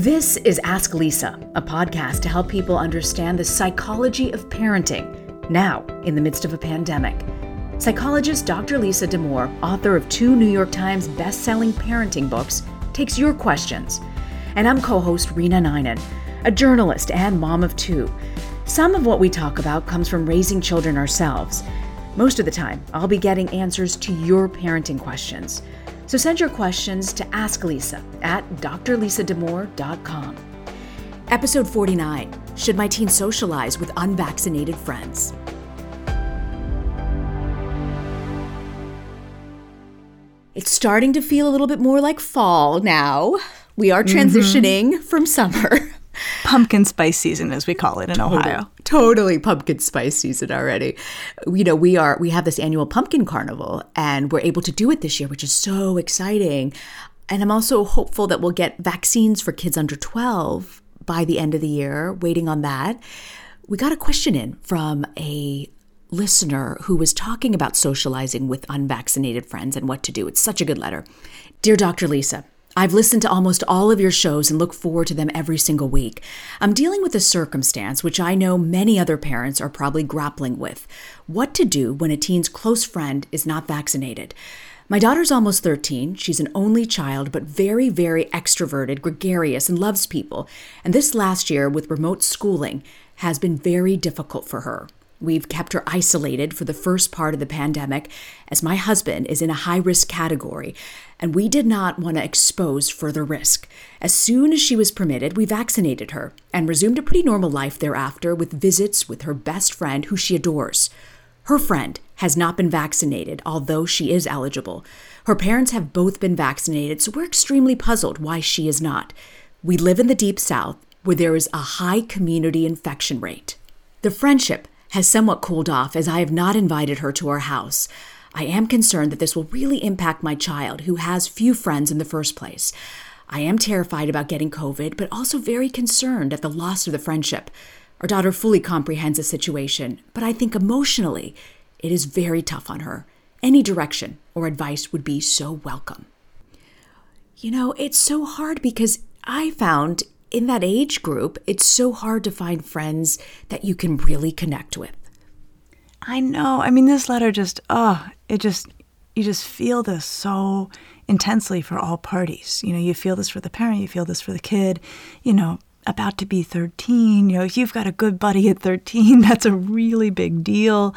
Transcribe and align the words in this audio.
This 0.00 0.38
is 0.38 0.58
Ask 0.64 0.94
Lisa, 0.94 1.38
a 1.56 1.60
podcast 1.60 2.22
to 2.22 2.30
help 2.30 2.48
people 2.48 2.78
understand 2.78 3.38
the 3.38 3.44
psychology 3.44 4.30
of 4.30 4.48
parenting 4.48 5.50
now 5.50 5.84
in 6.06 6.14
the 6.14 6.22
midst 6.22 6.46
of 6.46 6.54
a 6.54 6.56
pandemic. 6.56 7.22
Psychologist 7.78 8.46
Dr. 8.46 8.78
Lisa 8.78 9.06
Damour, 9.06 9.54
author 9.62 9.96
of 9.96 10.08
two 10.08 10.34
New 10.34 10.48
York 10.48 10.72
Times 10.72 11.06
best-selling 11.06 11.74
parenting 11.74 12.30
books, 12.30 12.62
takes 12.94 13.18
your 13.18 13.34
questions. 13.34 14.00
And 14.56 14.66
I'm 14.66 14.80
co-host 14.80 15.34
Reena 15.34 15.60
Ninan, 15.60 16.00
a 16.46 16.50
journalist 16.50 17.10
and 17.10 17.38
mom 17.38 17.62
of 17.62 17.76
two. 17.76 18.10
Some 18.64 18.94
of 18.94 19.04
what 19.04 19.20
we 19.20 19.28
talk 19.28 19.58
about 19.58 19.86
comes 19.86 20.08
from 20.08 20.24
raising 20.24 20.62
children 20.62 20.96
ourselves. 20.96 21.62
Most 22.16 22.38
of 22.38 22.46
the 22.46 22.50
time, 22.50 22.82
I'll 22.94 23.06
be 23.06 23.18
getting 23.18 23.50
answers 23.50 23.96
to 23.96 24.14
your 24.14 24.48
parenting 24.48 24.98
questions. 24.98 25.60
So 26.10 26.18
send 26.18 26.40
your 26.40 26.48
questions 26.48 27.12
to 27.12 27.26
Ask 27.32 27.62
Lisa 27.62 28.02
at 28.20 28.42
drlisadamour.com. 28.56 30.36
Episode 31.28 31.68
49 31.68 32.56
Should 32.56 32.74
my 32.74 32.88
teen 32.88 33.06
socialize 33.06 33.78
with 33.78 33.92
unvaccinated 33.96 34.74
friends? 34.74 35.32
It's 40.56 40.72
starting 40.72 41.12
to 41.12 41.22
feel 41.22 41.48
a 41.48 41.50
little 41.52 41.68
bit 41.68 41.78
more 41.78 42.00
like 42.00 42.18
fall 42.18 42.80
now. 42.80 43.36
We 43.76 43.92
are 43.92 44.02
transitioning 44.02 44.94
mm-hmm. 44.94 45.02
from 45.02 45.26
summer. 45.26 45.92
Pumpkin 46.44 46.84
spice 46.84 47.18
season, 47.18 47.52
as 47.52 47.66
we 47.66 47.74
call 47.74 48.00
it 48.00 48.10
in 48.10 48.16
totally, 48.16 48.38
Ohio. 48.38 48.70
Totally 48.84 49.38
pumpkin 49.38 49.78
spice 49.78 50.16
season 50.16 50.50
already. 50.50 50.96
You 51.46 51.64
know, 51.64 51.74
we 51.74 51.96
are 51.96 52.16
we 52.20 52.30
have 52.30 52.44
this 52.44 52.58
annual 52.58 52.86
pumpkin 52.86 53.24
carnival, 53.24 53.82
and 53.94 54.32
we're 54.32 54.40
able 54.40 54.62
to 54.62 54.72
do 54.72 54.90
it 54.90 55.00
this 55.00 55.20
year, 55.20 55.28
which 55.28 55.44
is 55.44 55.52
so 55.52 55.96
exciting. 55.96 56.72
And 57.28 57.42
I'm 57.42 57.50
also 57.50 57.84
hopeful 57.84 58.26
that 58.26 58.40
we'll 58.40 58.50
get 58.50 58.78
vaccines 58.78 59.40
for 59.40 59.52
kids 59.52 59.76
under 59.76 59.94
12 59.94 60.82
by 61.06 61.24
the 61.24 61.38
end 61.38 61.54
of 61.54 61.60
the 61.60 61.68
year. 61.68 62.12
Waiting 62.12 62.48
on 62.48 62.62
that. 62.62 63.00
We 63.68 63.76
got 63.76 63.92
a 63.92 63.96
question 63.96 64.34
in 64.34 64.54
from 64.62 65.06
a 65.16 65.70
listener 66.10 66.76
who 66.82 66.96
was 66.96 67.12
talking 67.12 67.54
about 67.54 67.76
socializing 67.76 68.48
with 68.48 68.66
unvaccinated 68.68 69.46
friends 69.46 69.76
and 69.76 69.88
what 69.88 70.02
to 70.02 70.12
do. 70.12 70.26
It's 70.26 70.40
such 70.40 70.60
a 70.60 70.64
good 70.64 70.78
letter. 70.78 71.04
Dear 71.62 71.76
Dr. 71.76 72.08
Lisa, 72.08 72.44
I've 72.80 72.94
listened 72.94 73.20
to 73.20 73.30
almost 73.30 73.62
all 73.68 73.90
of 73.90 74.00
your 74.00 74.10
shows 74.10 74.48
and 74.48 74.58
look 74.58 74.72
forward 74.72 75.08
to 75.08 75.14
them 75.14 75.28
every 75.34 75.58
single 75.58 75.90
week. 75.90 76.22
I'm 76.62 76.72
dealing 76.72 77.02
with 77.02 77.14
a 77.14 77.20
circumstance 77.20 78.02
which 78.02 78.18
I 78.18 78.34
know 78.34 78.56
many 78.56 78.98
other 78.98 79.18
parents 79.18 79.60
are 79.60 79.68
probably 79.68 80.02
grappling 80.02 80.58
with 80.58 80.88
what 81.26 81.52
to 81.56 81.66
do 81.66 81.92
when 81.92 82.10
a 82.10 82.16
teen's 82.16 82.48
close 82.48 82.82
friend 82.86 83.26
is 83.30 83.44
not 83.44 83.68
vaccinated. 83.68 84.34
My 84.88 84.98
daughter's 84.98 85.30
almost 85.30 85.62
13. 85.62 86.14
She's 86.14 86.40
an 86.40 86.48
only 86.54 86.86
child, 86.86 87.30
but 87.32 87.42
very, 87.42 87.90
very 87.90 88.24
extroverted, 88.32 89.02
gregarious, 89.02 89.68
and 89.68 89.78
loves 89.78 90.06
people. 90.06 90.48
And 90.82 90.94
this 90.94 91.14
last 91.14 91.50
year, 91.50 91.68
with 91.68 91.90
remote 91.90 92.22
schooling, 92.22 92.82
has 93.16 93.38
been 93.38 93.58
very 93.58 93.98
difficult 93.98 94.48
for 94.48 94.62
her. 94.62 94.88
We've 95.20 95.48
kept 95.50 95.74
her 95.74 95.82
isolated 95.86 96.54
for 96.54 96.64
the 96.64 96.72
first 96.72 97.12
part 97.12 97.34
of 97.34 97.40
the 97.40 97.46
pandemic, 97.46 98.10
as 98.48 98.62
my 98.62 98.76
husband 98.76 99.26
is 99.26 99.42
in 99.42 99.50
a 99.50 99.54
high 99.54 99.76
risk 99.76 100.08
category, 100.08 100.74
and 101.18 101.34
we 101.34 101.46
did 101.46 101.66
not 101.66 101.98
want 101.98 102.16
to 102.16 102.24
expose 102.24 102.88
further 102.88 103.22
risk. 103.22 103.68
As 104.00 104.14
soon 104.14 104.50
as 104.50 104.62
she 104.62 104.76
was 104.76 104.90
permitted, 104.90 105.36
we 105.36 105.44
vaccinated 105.44 106.12
her 106.12 106.32
and 106.54 106.66
resumed 106.66 106.98
a 106.98 107.02
pretty 107.02 107.22
normal 107.22 107.50
life 107.50 107.78
thereafter 107.78 108.34
with 108.34 108.58
visits 108.58 109.10
with 109.10 109.22
her 109.22 109.34
best 109.34 109.74
friend, 109.74 110.06
who 110.06 110.16
she 110.16 110.36
adores. 110.36 110.88
Her 111.44 111.58
friend 111.58 112.00
has 112.16 112.34
not 112.34 112.56
been 112.56 112.70
vaccinated, 112.70 113.42
although 113.44 113.84
she 113.84 114.12
is 114.12 114.26
eligible. 114.26 114.86
Her 115.24 115.36
parents 115.36 115.72
have 115.72 115.92
both 115.92 116.18
been 116.18 116.34
vaccinated, 116.34 117.02
so 117.02 117.10
we're 117.10 117.26
extremely 117.26 117.76
puzzled 117.76 118.18
why 118.18 118.40
she 118.40 118.68
is 118.68 118.80
not. 118.80 119.12
We 119.62 119.76
live 119.76 120.00
in 120.00 120.06
the 120.06 120.14
Deep 120.14 120.38
South, 120.38 120.78
where 121.04 121.16
there 121.16 121.36
is 121.36 121.48
a 121.52 121.58
high 121.58 122.00
community 122.00 122.64
infection 122.64 123.20
rate. 123.20 123.56
The 124.00 124.10
friendship 124.10 124.66
has 124.90 125.06
somewhat 125.06 125.40
cooled 125.40 125.68
off 125.68 125.96
as 125.96 126.08
I 126.08 126.20
have 126.20 126.32
not 126.32 126.56
invited 126.56 126.98
her 126.98 127.12
to 127.12 127.28
our 127.28 127.40
house. 127.40 127.88
I 128.34 128.44
am 128.44 128.66
concerned 128.66 129.10
that 129.10 129.18
this 129.18 129.34
will 129.34 129.44
really 129.44 129.82
impact 129.82 130.22
my 130.22 130.34
child, 130.34 130.82
who 130.82 130.96
has 130.96 131.26
few 131.26 131.54
friends 131.54 131.90
in 131.90 131.98
the 131.98 132.04
first 132.04 132.36
place. 132.36 132.72
I 133.28 133.40
am 133.40 133.58
terrified 133.58 134.08
about 134.08 134.28
getting 134.28 134.50
COVID, 134.50 134.96
but 134.96 135.08
also 135.10 135.38
very 135.38 135.68
concerned 135.68 136.32
at 136.32 136.42
the 136.42 136.50
loss 136.50 136.86
of 136.86 136.92
the 136.92 136.98
friendship. 136.98 137.50
Our 138.00 138.08
daughter 138.08 138.32
fully 138.32 138.60
comprehends 138.60 139.18
the 139.18 139.24
situation, 139.24 140.00
but 140.14 140.22
I 140.22 140.32
think 140.32 140.54
emotionally 140.54 141.34
it 141.78 141.92
is 141.92 142.04
very 142.06 142.42
tough 142.42 142.70
on 142.70 142.80
her. 142.80 143.06
Any 143.42 143.62
direction 143.62 144.18
or 144.34 144.46
advice 144.46 144.92
would 144.92 145.04
be 145.04 145.20
so 145.20 145.52
welcome. 145.52 146.06
You 147.36 147.50
know, 147.50 147.72
it's 147.78 147.98
so 147.98 148.24
hard 148.24 148.60
because 148.62 149.00
I 149.24 149.50
found 149.52 150.02
in 150.30 150.46
that 150.46 150.64
age 150.64 151.02
group, 151.02 151.38
it's 151.46 151.66
so 151.66 151.92
hard 151.92 152.24
to 152.24 152.30
find 152.30 152.64
friends 152.64 153.18
that 153.48 153.64
you 153.64 153.74
can 153.74 153.96
really 153.96 154.32
connect 154.32 154.76
with. 154.76 154.96
I 156.02 156.20
know. 156.20 156.62
I 156.62 156.70
mean, 156.70 156.86
this 156.86 157.08
letter 157.08 157.30
just, 157.30 157.60
oh, 157.68 158.06
it 158.28 158.38
just, 158.38 158.68
you 159.14 159.22
just 159.22 159.46
feel 159.46 159.82
this 159.82 160.04
so 160.04 160.70
intensely 161.08 161.60
for 161.60 161.78
all 161.78 161.98
parties. 161.98 162.62
You 162.64 162.72
know, 162.72 162.78
you 162.78 162.94
feel 162.94 163.16
this 163.16 163.28
for 163.28 163.40
the 163.40 163.50
parent, 163.50 163.80
you 163.80 163.88
feel 163.88 164.04
this 164.04 164.20
for 164.20 164.32
the 164.32 164.38
kid, 164.38 164.80
you 165.22 165.32
know, 165.32 165.58
about 165.86 166.18
to 166.18 166.26
be 166.26 166.42
13. 166.42 167.28
You 167.28 167.38
know, 167.38 167.44
if 167.44 167.56
you've 167.56 167.72
got 167.72 167.86
a 167.86 167.92
good 167.92 168.18
buddy 168.18 168.48
at 168.48 168.60
13, 168.60 169.20
that's 169.20 169.46
a 169.46 169.52
really 169.52 170.10
big 170.10 170.42
deal. 170.44 170.94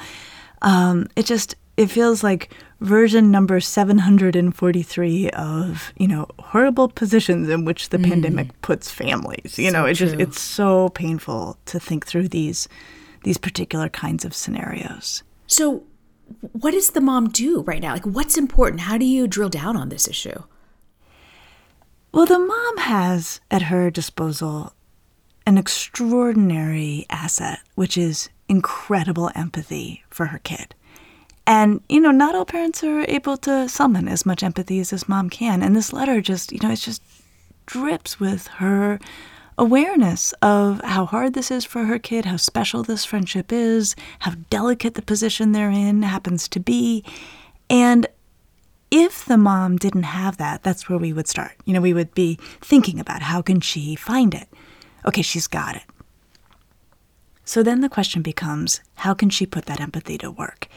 Um, 0.62 1.08
it 1.16 1.26
just, 1.26 1.56
it 1.76 1.88
feels 1.88 2.24
like 2.24 2.54
version 2.80 3.32
number 3.32 3.60
743 3.60 5.30
of 5.32 5.94
you 5.98 6.08
know 6.08 6.28
horrible 6.40 6.90
positions 6.90 7.50
in 7.50 7.66
which 7.66 7.90
the 7.90 7.98
mm. 7.98 8.10
pandemic 8.10 8.62
puts 8.62 8.92
families. 8.92 9.58
You 9.58 9.72
so 9.72 9.74
know 9.74 9.86
it's 9.86 10.00
just 10.00 10.16
it's 10.16 10.42
so 10.42 10.90
painful 10.90 11.58
to 11.66 11.80
think 11.80 12.06
through 12.06 12.30
these 12.30 12.68
these 13.24 13.38
particular 13.38 13.90
kinds 13.90 14.26
of 14.26 14.34
scenarios. 14.34 15.24
So 15.48 15.84
what 16.54 16.72
does 16.72 16.92
the 16.92 17.02
mom 17.02 17.30
do 17.30 17.62
right 17.62 17.82
now? 17.82 17.94
Like 17.94 18.06
what's 18.06 18.38
important? 18.38 18.82
How 18.82 18.98
do 18.98 19.06
you 19.06 19.28
drill 19.28 19.50
down 19.50 19.78
on 19.78 19.90
this 19.90 20.08
issue? 20.08 20.44
Well 22.12 22.26
the 22.26 22.40
mom 22.40 22.78
has 22.78 23.42
at 23.50 23.64
her 23.64 23.90
disposal 23.90 24.74
an 25.46 25.58
extraordinary 25.58 27.06
asset 27.10 27.60
which 27.76 27.98
is 27.98 28.30
incredible 28.48 29.32
empathy 29.36 30.04
for 30.10 30.28
her 30.28 30.40
kid 30.40 30.76
and, 31.46 31.82
you 31.90 32.00
know, 32.00 32.12
not 32.12 32.36
all 32.36 32.46
parents 32.46 32.84
are 32.84 33.06
able 33.08 33.38
to 33.38 33.68
summon 33.68 34.08
as 34.08 34.26
much 34.26 34.44
empathy 34.44 34.80
as 34.80 34.92
this 34.92 35.10
mom 35.10 35.30
can. 35.30 35.62
And 35.62 35.76
this 35.76 35.92
letter 35.92 36.22
just, 36.22 36.52
you 36.52 36.60
know, 36.62 36.72
it 36.72 36.78
just 36.78 37.02
drips 37.66 38.20
with 38.20 38.48
her 38.48 39.00
awareness 39.58 40.34
of 40.42 40.82
how 40.82 41.06
hard 41.06 41.34
this 41.34 41.52
is 41.52 41.66
for 41.66 41.84
her 41.84 42.00
kid, 42.00 42.26
how 42.26 42.38
special 42.38 42.84
this 42.84 43.06
friendship 43.06 43.52
is, 43.52 43.96
how 44.20 44.34
delicate 44.50 44.96
the 44.96 45.02
position 45.02 45.52
they're 45.52 45.70
in 45.70 46.02
happens 46.04 46.48
to 46.48 46.60
be. 46.60 47.04
And 47.70 48.08
if 48.90 49.26
the 49.26 49.38
mom 49.38 49.78
didn't 49.78 50.04
have 50.04 50.38
that, 50.38 50.64
that's 50.64 50.88
where 50.88 50.98
we 50.98 51.14
would 51.14 51.28
start. 51.28 51.54
You 51.66 51.74
know, 51.74 51.82
we 51.82 51.94
would 51.94 52.14
be 52.14 52.40
thinking 52.62 53.00
about 53.00 53.22
how 53.22 53.42
can 53.42 53.60
she 53.60 53.96
find 53.96 54.34
it? 54.34 54.48
Okay, 55.06 55.22
she's 55.22 55.48
got 55.48 55.76
it. 55.76 55.84
So 57.44 57.62
then 57.62 57.82
the 57.82 57.90
question 57.90 58.22
becomes 58.22 58.80
how 58.96 59.14
can 59.14 59.30
she 59.30 59.46
put 59.46 59.66
that 59.66 59.82
empathy 59.82 60.18
to 60.20 60.32
work? 60.32 60.68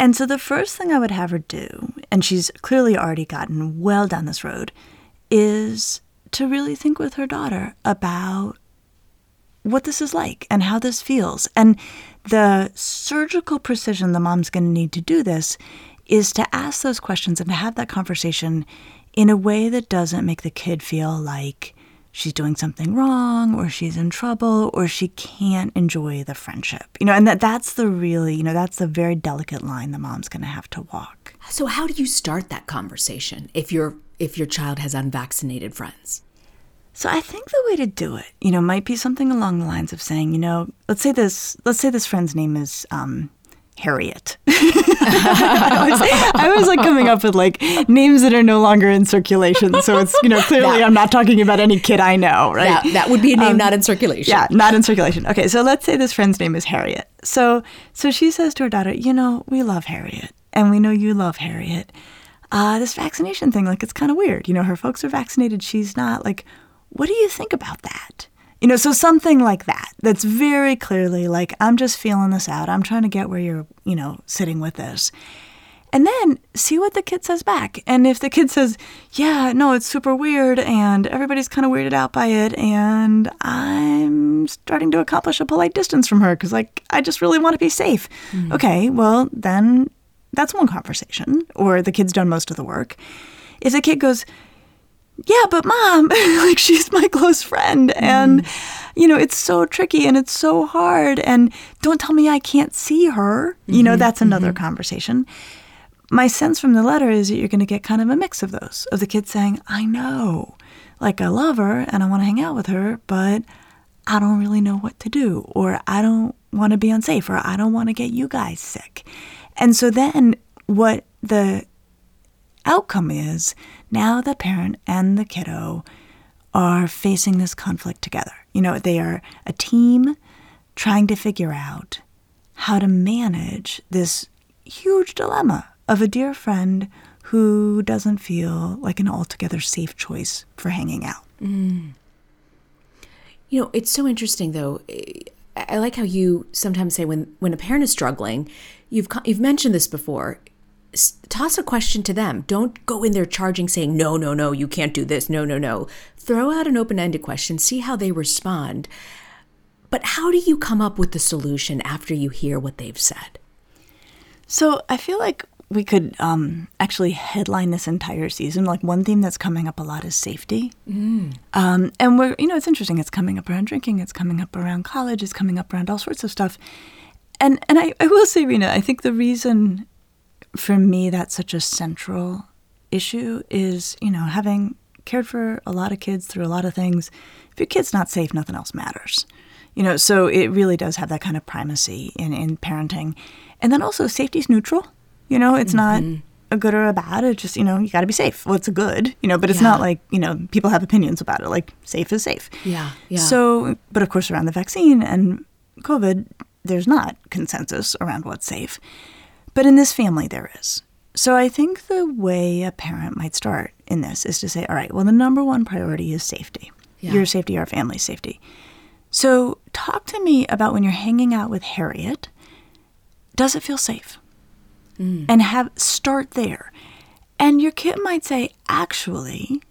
And 0.00 0.16
so 0.16 0.24
the 0.24 0.38
first 0.38 0.78
thing 0.78 0.90
I 0.90 0.98
would 0.98 1.10
have 1.10 1.30
her 1.30 1.40
do, 1.40 1.92
and 2.10 2.24
she's 2.24 2.50
clearly 2.62 2.96
already 2.96 3.26
gotten 3.26 3.82
well 3.82 4.08
down 4.08 4.24
this 4.24 4.42
road, 4.42 4.72
is 5.30 6.00
to 6.30 6.48
really 6.48 6.74
think 6.74 6.98
with 6.98 7.14
her 7.14 7.26
daughter 7.26 7.74
about 7.84 8.56
what 9.62 9.84
this 9.84 10.00
is 10.00 10.14
like 10.14 10.46
and 10.50 10.62
how 10.62 10.78
this 10.78 11.02
feels. 11.02 11.48
And 11.54 11.78
the 12.30 12.72
surgical 12.74 13.58
precision 13.58 14.12
the 14.12 14.20
mom's 14.20 14.48
going 14.48 14.64
to 14.64 14.70
need 14.70 14.92
to 14.92 15.02
do 15.02 15.22
this 15.22 15.58
is 16.06 16.32
to 16.32 16.54
ask 16.54 16.80
those 16.80 16.98
questions 16.98 17.38
and 17.38 17.50
to 17.50 17.54
have 17.54 17.74
that 17.74 17.90
conversation 17.90 18.64
in 19.12 19.28
a 19.28 19.36
way 19.36 19.68
that 19.68 19.90
doesn't 19.90 20.24
make 20.24 20.40
the 20.40 20.50
kid 20.50 20.82
feel 20.82 21.14
like 21.14 21.74
she's 22.12 22.32
doing 22.32 22.56
something 22.56 22.94
wrong 22.94 23.54
or 23.54 23.68
she's 23.68 23.96
in 23.96 24.10
trouble 24.10 24.70
or 24.74 24.88
she 24.88 25.08
can't 25.08 25.74
enjoy 25.76 26.24
the 26.24 26.34
friendship. 26.34 26.84
You 26.98 27.06
know, 27.06 27.12
and 27.12 27.26
that 27.26 27.40
that's 27.40 27.74
the 27.74 27.88
really, 27.88 28.34
you 28.34 28.42
know, 28.42 28.52
that's 28.52 28.78
the 28.78 28.86
very 28.86 29.14
delicate 29.14 29.62
line 29.62 29.90
the 29.90 29.98
mom's 29.98 30.28
going 30.28 30.42
to 30.42 30.46
have 30.46 30.68
to 30.70 30.82
walk. 30.92 31.34
So 31.48 31.66
how 31.66 31.86
do 31.86 31.94
you 31.94 32.06
start 32.06 32.48
that 32.48 32.66
conversation 32.66 33.50
if 33.54 33.72
your 33.72 33.96
if 34.18 34.36
your 34.36 34.46
child 34.46 34.78
has 34.78 34.94
unvaccinated 34.94 35.74
friends? 35.74 36.22
So 36.92 37.08
I 37.08 37.20
think 37.20 37.48
the 37.50 37.62
way 37.68 37.76
to 37.76 37.86
do 37.86 38.16
it, 38.16 38.32
you 38.40 38.50
know, 38.50 38.60
might 38.60 38.84
be 38.84 38.96
something 38.96 39.30
along 39.30 39.58
the 39.58 39.64
lines 39.64 39.92
of 39.92 40.02
saying, 40.02 40.32
you 40.32 40.38
know, 40.38 40.68
let's 40.88 41.00
say 41.00 41.12
this 41.12 41.56
let's 41.64 41.78
say 41.78 41.90
this 41.90 42.06
friend's 42.06 42.34
name 42.34 42.56
is 42.56 42.86
um, 42.90 43.30
Harriet. 43.80 44.36
I, 44.46 45.88
was, 45.90 46.00
I, 46.34 46.54
was, 46.54 46.68
like 46.68 46.80
coming 46.80 47.08
up 47.08 47.24
with 47.24 47.34
like 47.34 47.60
names 47.88 48.22
that 48.22 48.34
are 48.34 48.42
no 48.42 48.60
longer 48.60 48.88
in 48.88 49.06
circulation. 49.06 49.80
So 49.82 49.98
it's, 49.98 50.14
you 50.22 50.28
know, 50.28 50.40
clearly 50.42 50.78
that, 50.78 50.86
I'm 50.86 50.94
not 50.94 51.10
talking 51.10 51.40
about 51.40 51.60
any 51.60 51.80
kid 51.80 51.98
I 51.98 52.16
know, 52.16 52.52
right? 52.52 52.82
That, 52.84 52.92
that 52.92 53.10
would 53.10 53.22
be 53.22 53.32
a 53.32 53.36
name 53.36 53.52
um, 53.52 53.56
not 53.56 53.72
in 53.72 53.82
circulation. 53.82 54.30
Yeah, 54.30 54.46
not 54.50 54.74
in 54.74 54.82
circulation. 54.82 55.26
Okay, 55.26 55.48
so 55.48 55.62
let's 55.62 55.84
say 55.84 55.96
this 55.96 56.12
friend's 56.12 56.38
name 56.38 56.54
is 56.54 56.64
Harriet. 56.66 57.08
So 57.24 57.62
so 57.92 58.10
she 58.10 58.30
says 58.30 58.54
to 58.54 58.64
her 58.64 58.68
daughter, 58.68 58.92
you 58.92 59.12
know, 59.12 59.44
we 59.48 59.62
love 59.62 59.86
Harriet 59.86 60.32
and 60.52 60.70
we 60.70 60.78
know 60.78 60.90
you 60.90 61.14
love 61.14 61.38
Harriet. 61.38 61.90
Uh, 62.52 62.78
this 62.78 62.94
vaccination 62.94 63.52
thing, 63.52 63.64
like 63.64 63.82
it's 63.82 63.92
kind 63.92 64.10
of 64.10 64.16
weird. 64.16 64.48
You 64.48 64.54
know, 64.54 64.64
her 64.64 64.76
folks 64.76 65.04
are 65.04 65.08
vaccinated. 65.08 65.62
She's 65.62 65.96
not. 65.96 66.24
Like, 66.24 66.44
what 66.90 67.06
do 67.06 67.14
you 67.14 67.28
think 67.28 67.52
about 67.52 67.82
that? 67.82 68.26
You 68.60 68.68
know, 68.68 68.76
so 68.76 68.92
something 68.92 69.38
like 69.38 69.64
that, 69.64 69.92
that's 70.02 70.22
very 70.22 70.76
clearly 70.76 71.28
like, 71.28 71.54
I'm 71.60 71.76
just 71.76 71.96
feeling 71.96 72.30
this 72.30 72.48
out. 72.48 72.68
I'm 72.68 72.82
trying 72.82 73.02
to 73.02 73.08
get 73.08 73.30
where 73.30 73.38
you're, 73.38 73.66
you 73.84 73.96
know, 73.96 74.20
sitting 74.26 74.60
with 74.60 74.74
this. 74.74 75.10
And 75.92 76.06
then 76.06 76.38
see 76.54 76.78
what 76.78 76.94
the 76.94 77.02
kid 77.02 77.24
says 77.24 77.42
back. 77.42 77.82
And 77.86 78.06
if 78.06 78.20
the 78.20 78.30
kid 78.30 78.50
says, 78.50 78.78
Yeah, 79.12 79.52
no, 79.52 79.72
it's 79.72 79.86
super 79.86 80.14
weird 80.14 80.58
and 80.58 81.06
everybody's 81.08 81.48
kind 81.48 81.64
of 81.64 81.72
weirded 81.72 81.92
out 81.92 82.12
by 82.12 82.26
it, 82.26 82.56
and 82.56 83.28
I'm 83.40 84.46
starting 84.46 84.90
to 84.92 85.00
accomplish 85.00 85.40
a 85.40 85.46
polite 85.46 85.74
distance 85.74 86.06
from 86.06 86.20
her 86.20 86.36
because, 86.36 86.52
like, 86.52 86.84
I 86.90 87.00
just 87.00 87.20
really 87.20 87.38
want 87.38 87.54
to 87.54 87.58
be 87.58 87.68
safe. 87.68 88.08
Mm-hmm. 88.30 88.52
Okay, 88.52 88.90
well, 88.90 89.28
then 89.32 89.90
that's 90.32 90.54
one 90.54 90.68
conversation, 90.68 91.42
or 91.56 91.82
the 91.82 91.92
kid's 91.92 92.12
done 92.12 92.28
most 92.28 92.50
of 92.50 92.56
the 92.56 92.64
work. 92.64 92.96
If 93.60 93.72
the 93.72 93.80
kid 93.80 93.98
goes, 93.98 94.24
yeah, 95.26 95.44
but 95.50 95.64
mom, 95.64 96.08
like 96.08 96.58
she's 96.58 96.90
my 96.92 97.08
close 97.08 97.42
friend. 97.42 97.92
And, 97.96 98.44
mm. 98.44 98.92
you 98.96 99.08
know, 99.08 99.16
it's 99.16 99.36
so 99.36 99.66
tricky 99.66 100.06
and 100.06 100.16
it's 100.16 100.32
so 100.32 100.66
hard. 100.66 101.20
And 101.20 101.52
don't 101.82 102.00
tell 102.00 102.14
me 102.14 102.28
I 102.28 102.38
can't 102.38 102.74
see 102.74 103.06
her. 103.06 103.52
Mm-hmm, 103.62 103.72
you 103.72 103.82
know, 103.82 103.92
mm-hmm, 103.92 103.98
that's 103.98 104.20
another 104.20 104.48
mm-hmm. 104.48 104.64
conversation. 104.64 105.26
My 106.10 106.26
sense 106.26 106.58
from 106.58 106.72
the 106.72 106.82
letter 106.82 107.10
is 107.10 107.28
that 107.28 107.36
you're 107.36 107.48
going 107.48 107.60
to 107.60 107.66
get 107.66 107.82
kind 107.82 108.02
of 108.02 108.08
a 108.08 108.16
mix 108.16 108.42
of 108.42 108.50
those 108.50 108.86
of 108.90 109.00
the 109.00 109.06
kid 109.06 109.28
saying, 109.28 109.60
I 109.68 109.84
know, 109.84 110.56
like 111.00 111.20
I 111.20 111.28
love 111.28 111.58
her 111.58 111.86
and 111.88 112.02
I 112.02 112.08
want 112.08 112.22
to 112.22 112.26
hang 112.26 112.40
out 112.40 112.56
with 112.56 112.66
her, 112.66 113.00
but 113.06 113.42
I 114.06 114.18
don't 114.18 114.40
really 114.40 114.60
know 114.60 114.76
what 114.76 114.98
to 115.00 115.08
do, 115.08 115.44
or 115.54 115.80
I 115.86 116.02
don't 116.02 116.34
want 116.52 116.72
to 116.72 116.76
be 116.76 116.90
unsafe, 116.90 117.30
or 117.30 117.40
I 117.44 117.56
don't 117.56 117.72
want 117.72 117.90
to 117.90 117.92
get 117.92 118.10
you 118.10 118.26
guys 118.26 118.58
sick. 118.58 119.06
And 119.56 119.76
so 119.76 119.90
then 119.90 120.34
what 120.66 121.04
the 121.22 121.64
outcome 122.64 123.10
is 123.10 123.54
now 123.90 124.20
the 124.20 124.34
parent 124.34 124.76
and 124.86 125.18
the 125.18 125.24
kiddo 125.24 125.84
are 126.52 126.88
facing 126.88 127.38
this 127.38 127.54
conflict 127.54 128.02
together. 128.02 128.32
You 128.52 128.62
know, 128.62 128.78
they 128.78 128.98
are 128.98 129.22
a 129.46 129.52
team 129.52 130.16
trying 130.74 131.06
to 131.08 131.14
figure 131.14 131.52
out 131.52 132.00
how 132.54 132.78
to 132.78 132.88
manage 132.88 133.80
this 133.90 134.28
huge 134.64 135.14
dilemma 135.14 135.68
of 135.88 136.02
a 136.02 136.08
dear 136.08 136.34
friend 136.34 136.88
who 137.24 137.82
doesn't 137.82 138.18
feel 138.18 138.76
like 138.80 138.98
an 139.00 139.08
altogether 139.08 139.60
safe 139.60 139.96
choice 139.96 140.44
for 140.56 140.70
hanging 140.70 141.04
out. 141.04 141.24
Mm. 141.40 141.92
You 143.48 143.62
know, 143.62 143.70
it's 143.72 143.90
so 143.90 144.06
interesting 144.06 144.52
though. 144.52 144.80
I 145.56 145.78
like 145.78 145.96
how 145.96 146.02
you 146.02 146.46
sometimes 146.52 146.94
say 146.94 147.04
when 147.04 147.34
when 147.40 147.52
a 147.52 147.56
parent 147.56 147.84
is 147.84 147.90
struggling, 147.90 148.48
you've 148.88 149.08
you've 149.24 149.40
mentioned 149.40 149.74
this 149.74 149.86
before 149.86 150.40
toss 151.28 151.58
a 151.58 151.62
question 151.62 152.02
to 152.02 152.12
them. 152.12 152.44
Don't 152.46 152.84
go 152.86 153.02
in 153.04 153.12
there 153.12 153.26
charging, 153.26 153.68
saying, 153.68 153.96
no, 153.96 154.16
no, 154.16 154.34
no, 154.34 154.52
you 154.52 154.66
can't 154.66 154.94
do 154.94 155.04
this. 155.04 155.30
No, 155.30 155.44
no, 155.44 155.58
no. 155.58 155.86
Throw 156.16 156.50
out 156.50 156.66
an 156.66 156.76
open 156.76 156.98
ended 156.98 157.22
question, 157.22 157.58
see 157.58 157.78
how 157.78 157.96
they 157.96 158.12
respond. 158.12 158.88
But 159.90 160.04
how 160.04 160.30
do 160.30 160.38
you 160.38 160.56
come 160.56 160.80
up 160.80 160.98
with 160.98 161.12
the 161.12 161.18
solution 161.18 161.80
after 161.82 162.14
you 162.14 162.30
hear 162.30 162.58
what 162.58 162.78
they've 162.78 162.98
said? 162.98 163.38
So 164.46 164.82
I 164.88 164.96
feel 164.96 165.18
like 165.18 165.44
we 165.68 165.84
could 165.84 166.16
um, 166.18 166.66
actually 166.80 167.12
headline 167.12 167.70
this 167.70 167.86
entire 167.86 168.28
season. 168.28 168.64
Like 168.64 168.82
one 168.82 169.04
theme 169.04 169.20
that's 169.20 169.38
coming 169.38 169.68
up 169.68 169.78
a 169.78 169.84
lot 169.84 170.04
is 170.04 170.16
safety. 170.16 170.72
Mm. 170.88 171.36
Um, 171.54 171.92
and 172.00 172.18
we're, 172.18 172.34
you 172.38 172.48
know, 172.48 172.56
it's 172.56 172.66
interesting. 172.66 172.98
It's 172.98 173.10
coming 173.10 173.38
up 173.38 173.48
around 173.48 173.68
drinking. 173.68 174.00
It's 174.00 174.12
coming 174.12 174.40
up 174.40 174.56
around 174.56 174.84
college. 174.84 175.22
It's 175.22 175.32
coming 175.32 175.58
up 175.58 175.72
around 175.72 175.88
all 175.88 175.98
sorts 175.98 176.24
of 176.24 176.30
stuff. 176.30 176.58
And 177.38 177.64
and 177.68 177.78
I, 177.78 177.94
I 178.00 178.08
will 178.08 178.26
say, 178.26 178.44
Reena, 178.44 178.68
I 178.68 178.80
think 178.80 179.02
the 179.02 179.12
reason 179.12 179.86
for 180.56 180.76
me, 180.76 181.10
that's 181.10 181.34
such 181.34 181.54
a 181.54 181.60
central 181.60 182.46
issue 182.90 183.42
is, 183.50 183.96
you 184.00 184.10
know, 184.10 184.24
having 184.24 184.74
cared 185.04 185.26
for 185.26 185.60
a 185.66 185.72
lot 185.72 185.92
of 185.92 186.00
kids 186.00 186.26
through 186.26 186.44
a 186.44 186.48
lot 186.48 186.64
of 186.64 186.74
things, 186.74 187.10
if 187.52 187.58
your 187.58 187.66
kid's 187.66 187.92
not 187.92 188.08
safe, 188.08 188.34
nothing 188.34 188.56
else 188.56 188.74
matters. 188.74 189.26
You 189.74 189.82
know, 189.82 189.96
so 189.96 190.26
it 190.26 190.48
really 190.48 190.76
does 190.76 190.96
have 190.96 191.08
that 191.10 191.20
kind 191.20 191.36
of 191.36 191.46
primacy 191.46 192.12
in, 192.18 192.32
in 192.32 192.56
parenting. 192.56 193.16
And 193.60 193.72
then 193.72 193.82
also 193.82 194.06
safety's 194.06 194.48
neutral. 194.48 194.86
You 195.28 195.38
know, 195.38 195.54
it's 195.54 195.72
mm-hmm. 195.72 196.14
not 196.14 196.22
a 196.50 196.56
good 196.56 196.74
or 196.74 196.88
a 196.88 196.92
bad. 196.92 197.22
It's 197.22 197.40
just, 197.40 197.56
you 197.56 197.62
know, 197.62 197.78
you 197.78 197.88
got 197.88 198.00
to 198.00 198.06
be 198.06 198.12
safe. 198.12 198.44
Well, 198.44 198.56
it's 198.56 198.66
a 198.66 198.72
good, 198.72 199.14
you 199.22 199.28
know, 199.28 199.38
but 199.38 199.48
it's 199.48 199.60
yeah. 199.62 199.68
not 199.68 199.80
like, 199.80 200.00
you 200.10 200.18
know, 200.18 200.46
people 200.50 200.70
have 200.70 200.82
opinions 200.82 201.20
about 201.20 201.40
it. 201.40 201.48
Like, 201.48 201.72
safe 201.84 202.12
is 202.12 202.24
safe. 202.24 202.50
Yeah. 202.64 202.90
Yeah. 203.08 203.20
So, 203.20 203.76
but 203.92 204.02
of 204.02 204.08
course, 204.08 204.30
around 204.30 204.46
the 204.46 204.52
vaccine 204.52 205.02
and 205.02 205.44
COVID, 205.82 206.26
there's 206.64 206.88
not 206.88 207.16
consensus 207.30 207.94
around 208.00 208.24
what's 208.24 208.46
safe. 208.46 208.80
But 209.54 209.66
in 209.66 209.76
this 209.76 209.92
family, 209.92 210.28
there 210.28 210.50
is. 210.58 210.82
So 211.14 211.36
I 211.36 211.48
think 211.48 211.86
the 211.86 212.06
way 212.06 212.62
a 212.62 212.72
parent 212.72 213.16
might 213.16 213.34
start 213.34 213.72
in 213.86 214.00
this 214.00 214.24
is 214.24 214.38
to 214.40 214.48
say, 214.48 214.64
all 214.66 214.76
right, 214.76 214.92
well, 214.94 215.04
the 215.04 215.12
number 215.12 215.42
one 215.42 215.64
priority 215.64 216.12
is 216.12 216.22
safety. 216.22 216.70
Yeah. 217.00 217.12
Your 217.12 217.26
safety, 217.26 217.58
our 217.58 217.66
family's 217.66 218.02
safety. 218.02 218.40
So 219.10 219.58
talk 219.72 220.06
to 220.06 220.22
me 220.22 220.46
about 220.46 220.72
when 220.72 220.82
you're 220.82 220.92
hanging 220.92 221.34
out 221.34 221.50
with 221.50 221.62
Harriet. 221.62 222.28
Does 223.34 223.56
it 223.56 223.62
feel 223.62 223.78
safe? 223.78 224.18
Mm. 224.98 225.26
And 225.28 225.42
have 225.42 225.70
start 225.76 226.32
there. 226.32 226.72
And 227.38 227.60
your 227.60 227.72
kid 227.72 227.98
might 228.02 228.24
say, 228.24 228.52
actually, 228.68 229.62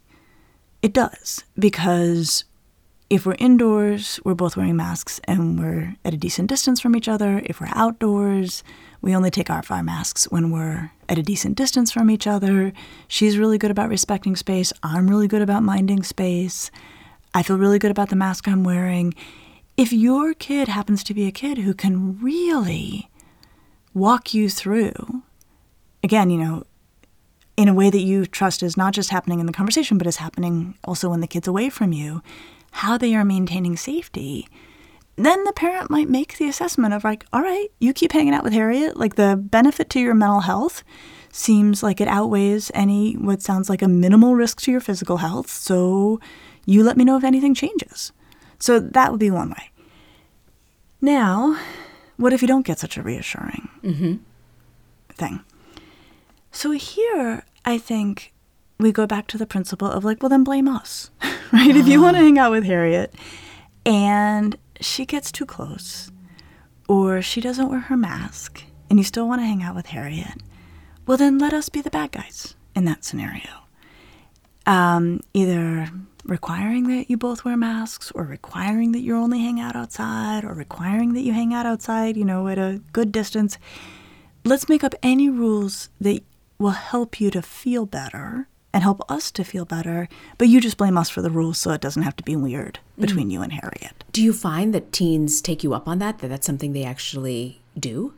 it 0.81 0.93
does 0.93 1.43
because 1.57 2.43
if 3.09 3.25
we're 3.25 3.35
indoors, 3.39 4.19
we're 4.23 4.35
both 4.35 4.55
wearing 4.55 4.75
masks 4.75 5.19
and 5.23 5.59
we're 5.59 5.95
at 6.05 6.13
a 6.13 6.17
decent 6.17 6.47
distance 6.47 6.79
from 6.79 6.95
each 6.95 7.07
other. 7.07 7.41
If 7.45 7.59
we're 7.59 7.69
outdoors, 7.71 8.63
we 9.01 9.15
only 9.15 9.31
take 9.31 9.49
off 9.49 9.71
our 9.71 9.81
masks 9.81 10.25
when 10.25 10.51
we're 10.51 10.91
at 11.07 11.17
a 11.17 11.23
decent 11.23 11.57
distance 11.57 11.91
from 11.91 12.11
each 12.11 12.27
other. 12.27 12.71
She's 13.07 13.37
really 13.39 13.57
good 13.57 13.71
about 13.71 13.89
respecting 13.89 14.35
space. 14.35 14.71
I'm 14.83 15.09
really 15.09 15.27
good 15.27 15.41
about 15.41 15.63
minding 15.63 16.03
space. 16.03 16.69
I 17.33 17.41
feel 17.41 17.57
really 17.57 17.79
good 17.79 17.91
about 17.91 18.09
the 18.09 18.15
mask 18.15 18.47
I'm 18.47 18.63
wearing. 18.63 19.15
If 19.75 19.91
your 19.91 20.35
kid 20.35 20.67
happens 20.67 21.03
to 21.05 21.13
be 21.15 21.25
a 21.25 21.31
kid 21.31 21.59
who 21.59 21.73
can 21.73 22.19
really 22.21 23.09
walk 23.93 24.35
you 24.35 24.49
through, 24.49 25.23
again, 26.03 26.29
you 26.29 26.37
know, 26.37 26.63
in 27.57 27.67
a 27.67 27.73
way 27.73 27.89
that 27.89 28.01
you 28.01 28.25
trust 28.25 28.61
is 28.61 28.77
not 28.77 28.93
just 28.93 29.09
happening 29.09 29.39
in 29.39 29.45
the 29.45 29.53
conversation, 29.53 29.97
but 29.97 30.07
is 30.07 30.17
happening 30.17 30.77
also 30.83 31.09
when 31.09 31.21
the 31.21 31.27
kid's 31.27 31.47
away 31.47 31.69
from 31.69 31.91
you, 31.91 32.21
how 32.71 32.97
they 32.97 33.15
are 33.15 33.25
maintaining 33.25 33.77
safety, 33.77 34.47
then 35.15 35.43
the 35.43 35.53
parent 35.53 35.89
might 35.89 36.09
make 36.09 36.37
the 36.37 36.47
assessment 36.47 36.93
of 36.93 37.03
like, 37.03 37.25
all 37.33 37.41
right, 37.41 37.67
you 37.79 37.93
keep 37.93 38.11
hanging 38.11 38.33
out 38.33 38.43
with 38.43 38.53
Harriet. 38.53 38.97
Like 38.97 39.15
the 39.15 39.35
benefit 39.35 39.89
to 39.91 39.99
your 39.99 40.13
mental 40.13 40.41
health 40.41 40.83
seems 41.31 41.83
like 41.83 42.01
it 42.01 42.07
outweighs 42.07 42.71
any 42.73 43.13
what 43.13 43.41
sounds 43.41 43.69
like 43.69 43.81
a 43.81 43.87
minimal 43.87 44.35
risk 44.35 44.61
to 44.61 44.71
your 44.71 44.81
physical 44.81 45.17
health. 45.17 45.49
So 45.49 46.19
you 46.65 46.83
let 46.83 46.97
me 46.97 47.03
know 47.03 47.17
if 47.17 47.23
anything 47.23 47.53
changes. 47.53 48.11
So 48.59 48.79
that 48.79 49.11
would 49.11 49.19
be 49.19 49.31
one 49.31 49.49
way. 49.49 49.71
Now, 51.01 51.57
what 52.17 52.33
if 52.33 52.41
you 52.41 52.47
don't 52.47 52.65
get 52.65 52.79
such 52.79 52.97
a 52.97 53.01
reassuring 53.01 53.69
mm-hmm. 53.83 54.15
thing? 55.13 55.39
So 56.51 56.71
here, 56.71 57.43
I 57.63 57.77
think 57.77 58.33
we 58.77 58.91
go 58.91 59.07
back 59.07 59.27
to 59.27 59.37
the 59.37 59.45
principle 59.45 59.89
of 59.89 60.03
like, 60.03 60.21
well, 60.21 60.29
then 60.29 60.43
blame 60.43 60.67
us, 60.67 61.09
right? 61.53 61.75
If 61.75 61.87
you 61.87 62.01
want 62.01 62.15
to 62.15 62.21
ah. 62.21 62.25
hang 62.25 62.37
out 62.37 62.51
with 62.51 62.63
Harriet 62.65 63.13
and 63.85 64.55
she 64.79 65.05
gets 65.05 65.31
too 65.31 65.45
close 65.45 66.11
or 66.87 67.21
she 67.21 67.41
doesn't 67.41 67.69
wear 67.69 67.79
her 67.79 67.97
mask 67.97 68.63
and 68.89 68.99
you 68.99 69.03
still 69.03 69.27
want 69.27 69.41
to 69.41 69.45
hang 69.45 69.63
out 69.63 69.75
with 69.75 69.87
Harriet, 69.87 70.43
well, 71.07 71.17
then 71.17 71.39
let 71.39 71.53
us 71.53 71.69
be 71.69 71.81
the 71.81 71.89
bad 71.89 72.11
guys 72.11 72.53
in 72.75 72.85
that 72.85 73.03
scenario. 73.03 73.49
Um, 74.67 75.21
either 75.33 75.89
requiring 76.23 76.87
that 76.87 77.09
you 77.09 77.17
both 77.17 77.43
wear 77.43 77.57
masks 77.57 78.11
or 78.11 78.23
requiring 78.23 78.91
that 78.91 78.99
you 78.99 79.15
only 79.15 79.39
hang 79.39 79.59
out 79.59 79.75
outside 79.75 80.43
or 80.43 80.53
requiring 80.53 81.13
that 81.13 81.21
you 81.21 81.33
hang 81.33 81.51
out 81.51 81.65
outside, 81.65 82.15
you 82.15 82.25
know, 82.25 82.47
at 82.47 82.59
a 82.59 82.79
good 82.93 83.11
distance. 83.11 83.57
Let's 84.45 84.69
make 84.69 84.83
up 84.83 84.93
any 85.01 85.29
rules 85.29 85.89
that 85.99 86.23
will 86.59 86.69
help 86.71 87.19
you 87.19 87.31
to 87.31 87.41
feel 87.41 87.87
better 87.87 88.47
and 88.73 88.83
help 88.83 89.01
us 89.09 89.31
to 89.31 89.43
feel 89.43 89.65
better, 89.65 90.07
but 90.37 90.47
you 90.47 90.61
just 90.61 90.77
blame 90.77 90.97
us 90.97 91.09
for 91.09 91.21
the 91.21 91.31
rules 91.31 91.57
so 91.57 91.71
it 91.71 91.81
doesn't 91.81 92.03
have 92.03 92.15
to 92.17 92.23
be 92.23 92.35
weird 92.35 92.79
between 92.99 93.29
mm. 93.29 93.31
you 93.31 93.41
and 93.41 93.53
Harriet. 93.53 94.03
Do 94.11 94.21
you 94.21 94.33
find 94.33 94.73
that 94.73 94.91
teens 94.91 95.41
take 95.41 95.63
you 95.63 95.73
up 95.73 95.87
on 95.87 95.99
that, 95.99 96.19
that 96.19 96.27
that's 96.27 96.45
something 96.45 96.73
they 96.73 96.83
actually 96.83 97.61
do? 97.77 98.13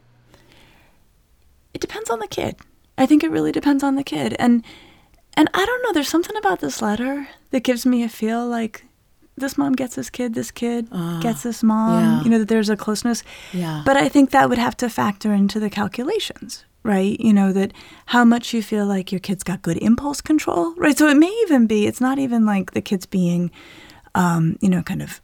It 1.73 1.79
depends 1.79 2.09
on 2.09 2.19
the 2.19 2.27
kid. 2.27 2.57
I 2.97 3.05
think 3.05 3.23
it 3.23 3.31
really 3.31 3.51
depends 3.51 3.83
on 3.83 3.95
the 3.95 4.03
kid. 4.03 4.35
And 4.39 4.63
and 5.37 5.49
I 5.53 5.65
don't 5.65 5.83
know, 5.83 5.93
there's 5.93 6.09
something 6.09 6.35
about 6.35 6.59
this 6.59 6.81
letter 6.81 7.29
that 7.51 7.61
gives 7.61 7.85
me 7.85 8.03
a 8.03 8.09
feel 8.09 8.45
like 8.45 8.83
this 9.37 9.57
mom 9.57 9.73
gets 9.73 9.95
this 9.95 10.09
kid, 10.09 10.33
this 10.33 10.51
kid 10.51 10.89
uh, 10.91 11.21
gets 11.21 11.43
this 11.43 11.63
mom, 11.63 12.03
yeah. 12.03 12.23
you 12.23 12.29
know, 12.29 12.39
that 12.39 12.49
there's 12.49 12.69
a 12.69 12.75
closeness. 12.75 13.23
Yeah. 13.53 13.81
But 13.85 13.95
I 13.95 14.09
think 14.09 14.31
that 14.31 14.49
would 14.49 14.57
have 14.57 14.75
to 14.77 14.89
factor 14.89 15.33
into 15.33 15.59
the 15.59 15.69
calculations, 15.69 16.65
right? 16.83 17.19
You 17.19 17.33
know, 17.33 17.51
that 17.53 17.73
how 18.07 18.25
much 18.25 18.53
you 18.53 18.63
feel 18.63 18.85
like 18.85 19.11
your 19.11 19.19
kid's 19.19 19.43
got 19.43 19.61
good 19.61 19.77
impulse 19.77 20.21
control, 20.21 20.73
right? 20.75 20.97
So 20.97 21.07
it 21.07 21.17
may 21.17 21.31
even 21.43 21.67
be, 21.67 21.85
it's 21.85 22.01
not 22.01 22.19
even 22.19 22.45
like 22.45 22.71
the 22.71 22.81
kid's 22.81 23.05
being, 23.05 23.51
um, 24.15 24.57
you 24.61 24.69
know, 24.69 24.81
kind 24.81 25.01
of 25.01 25.21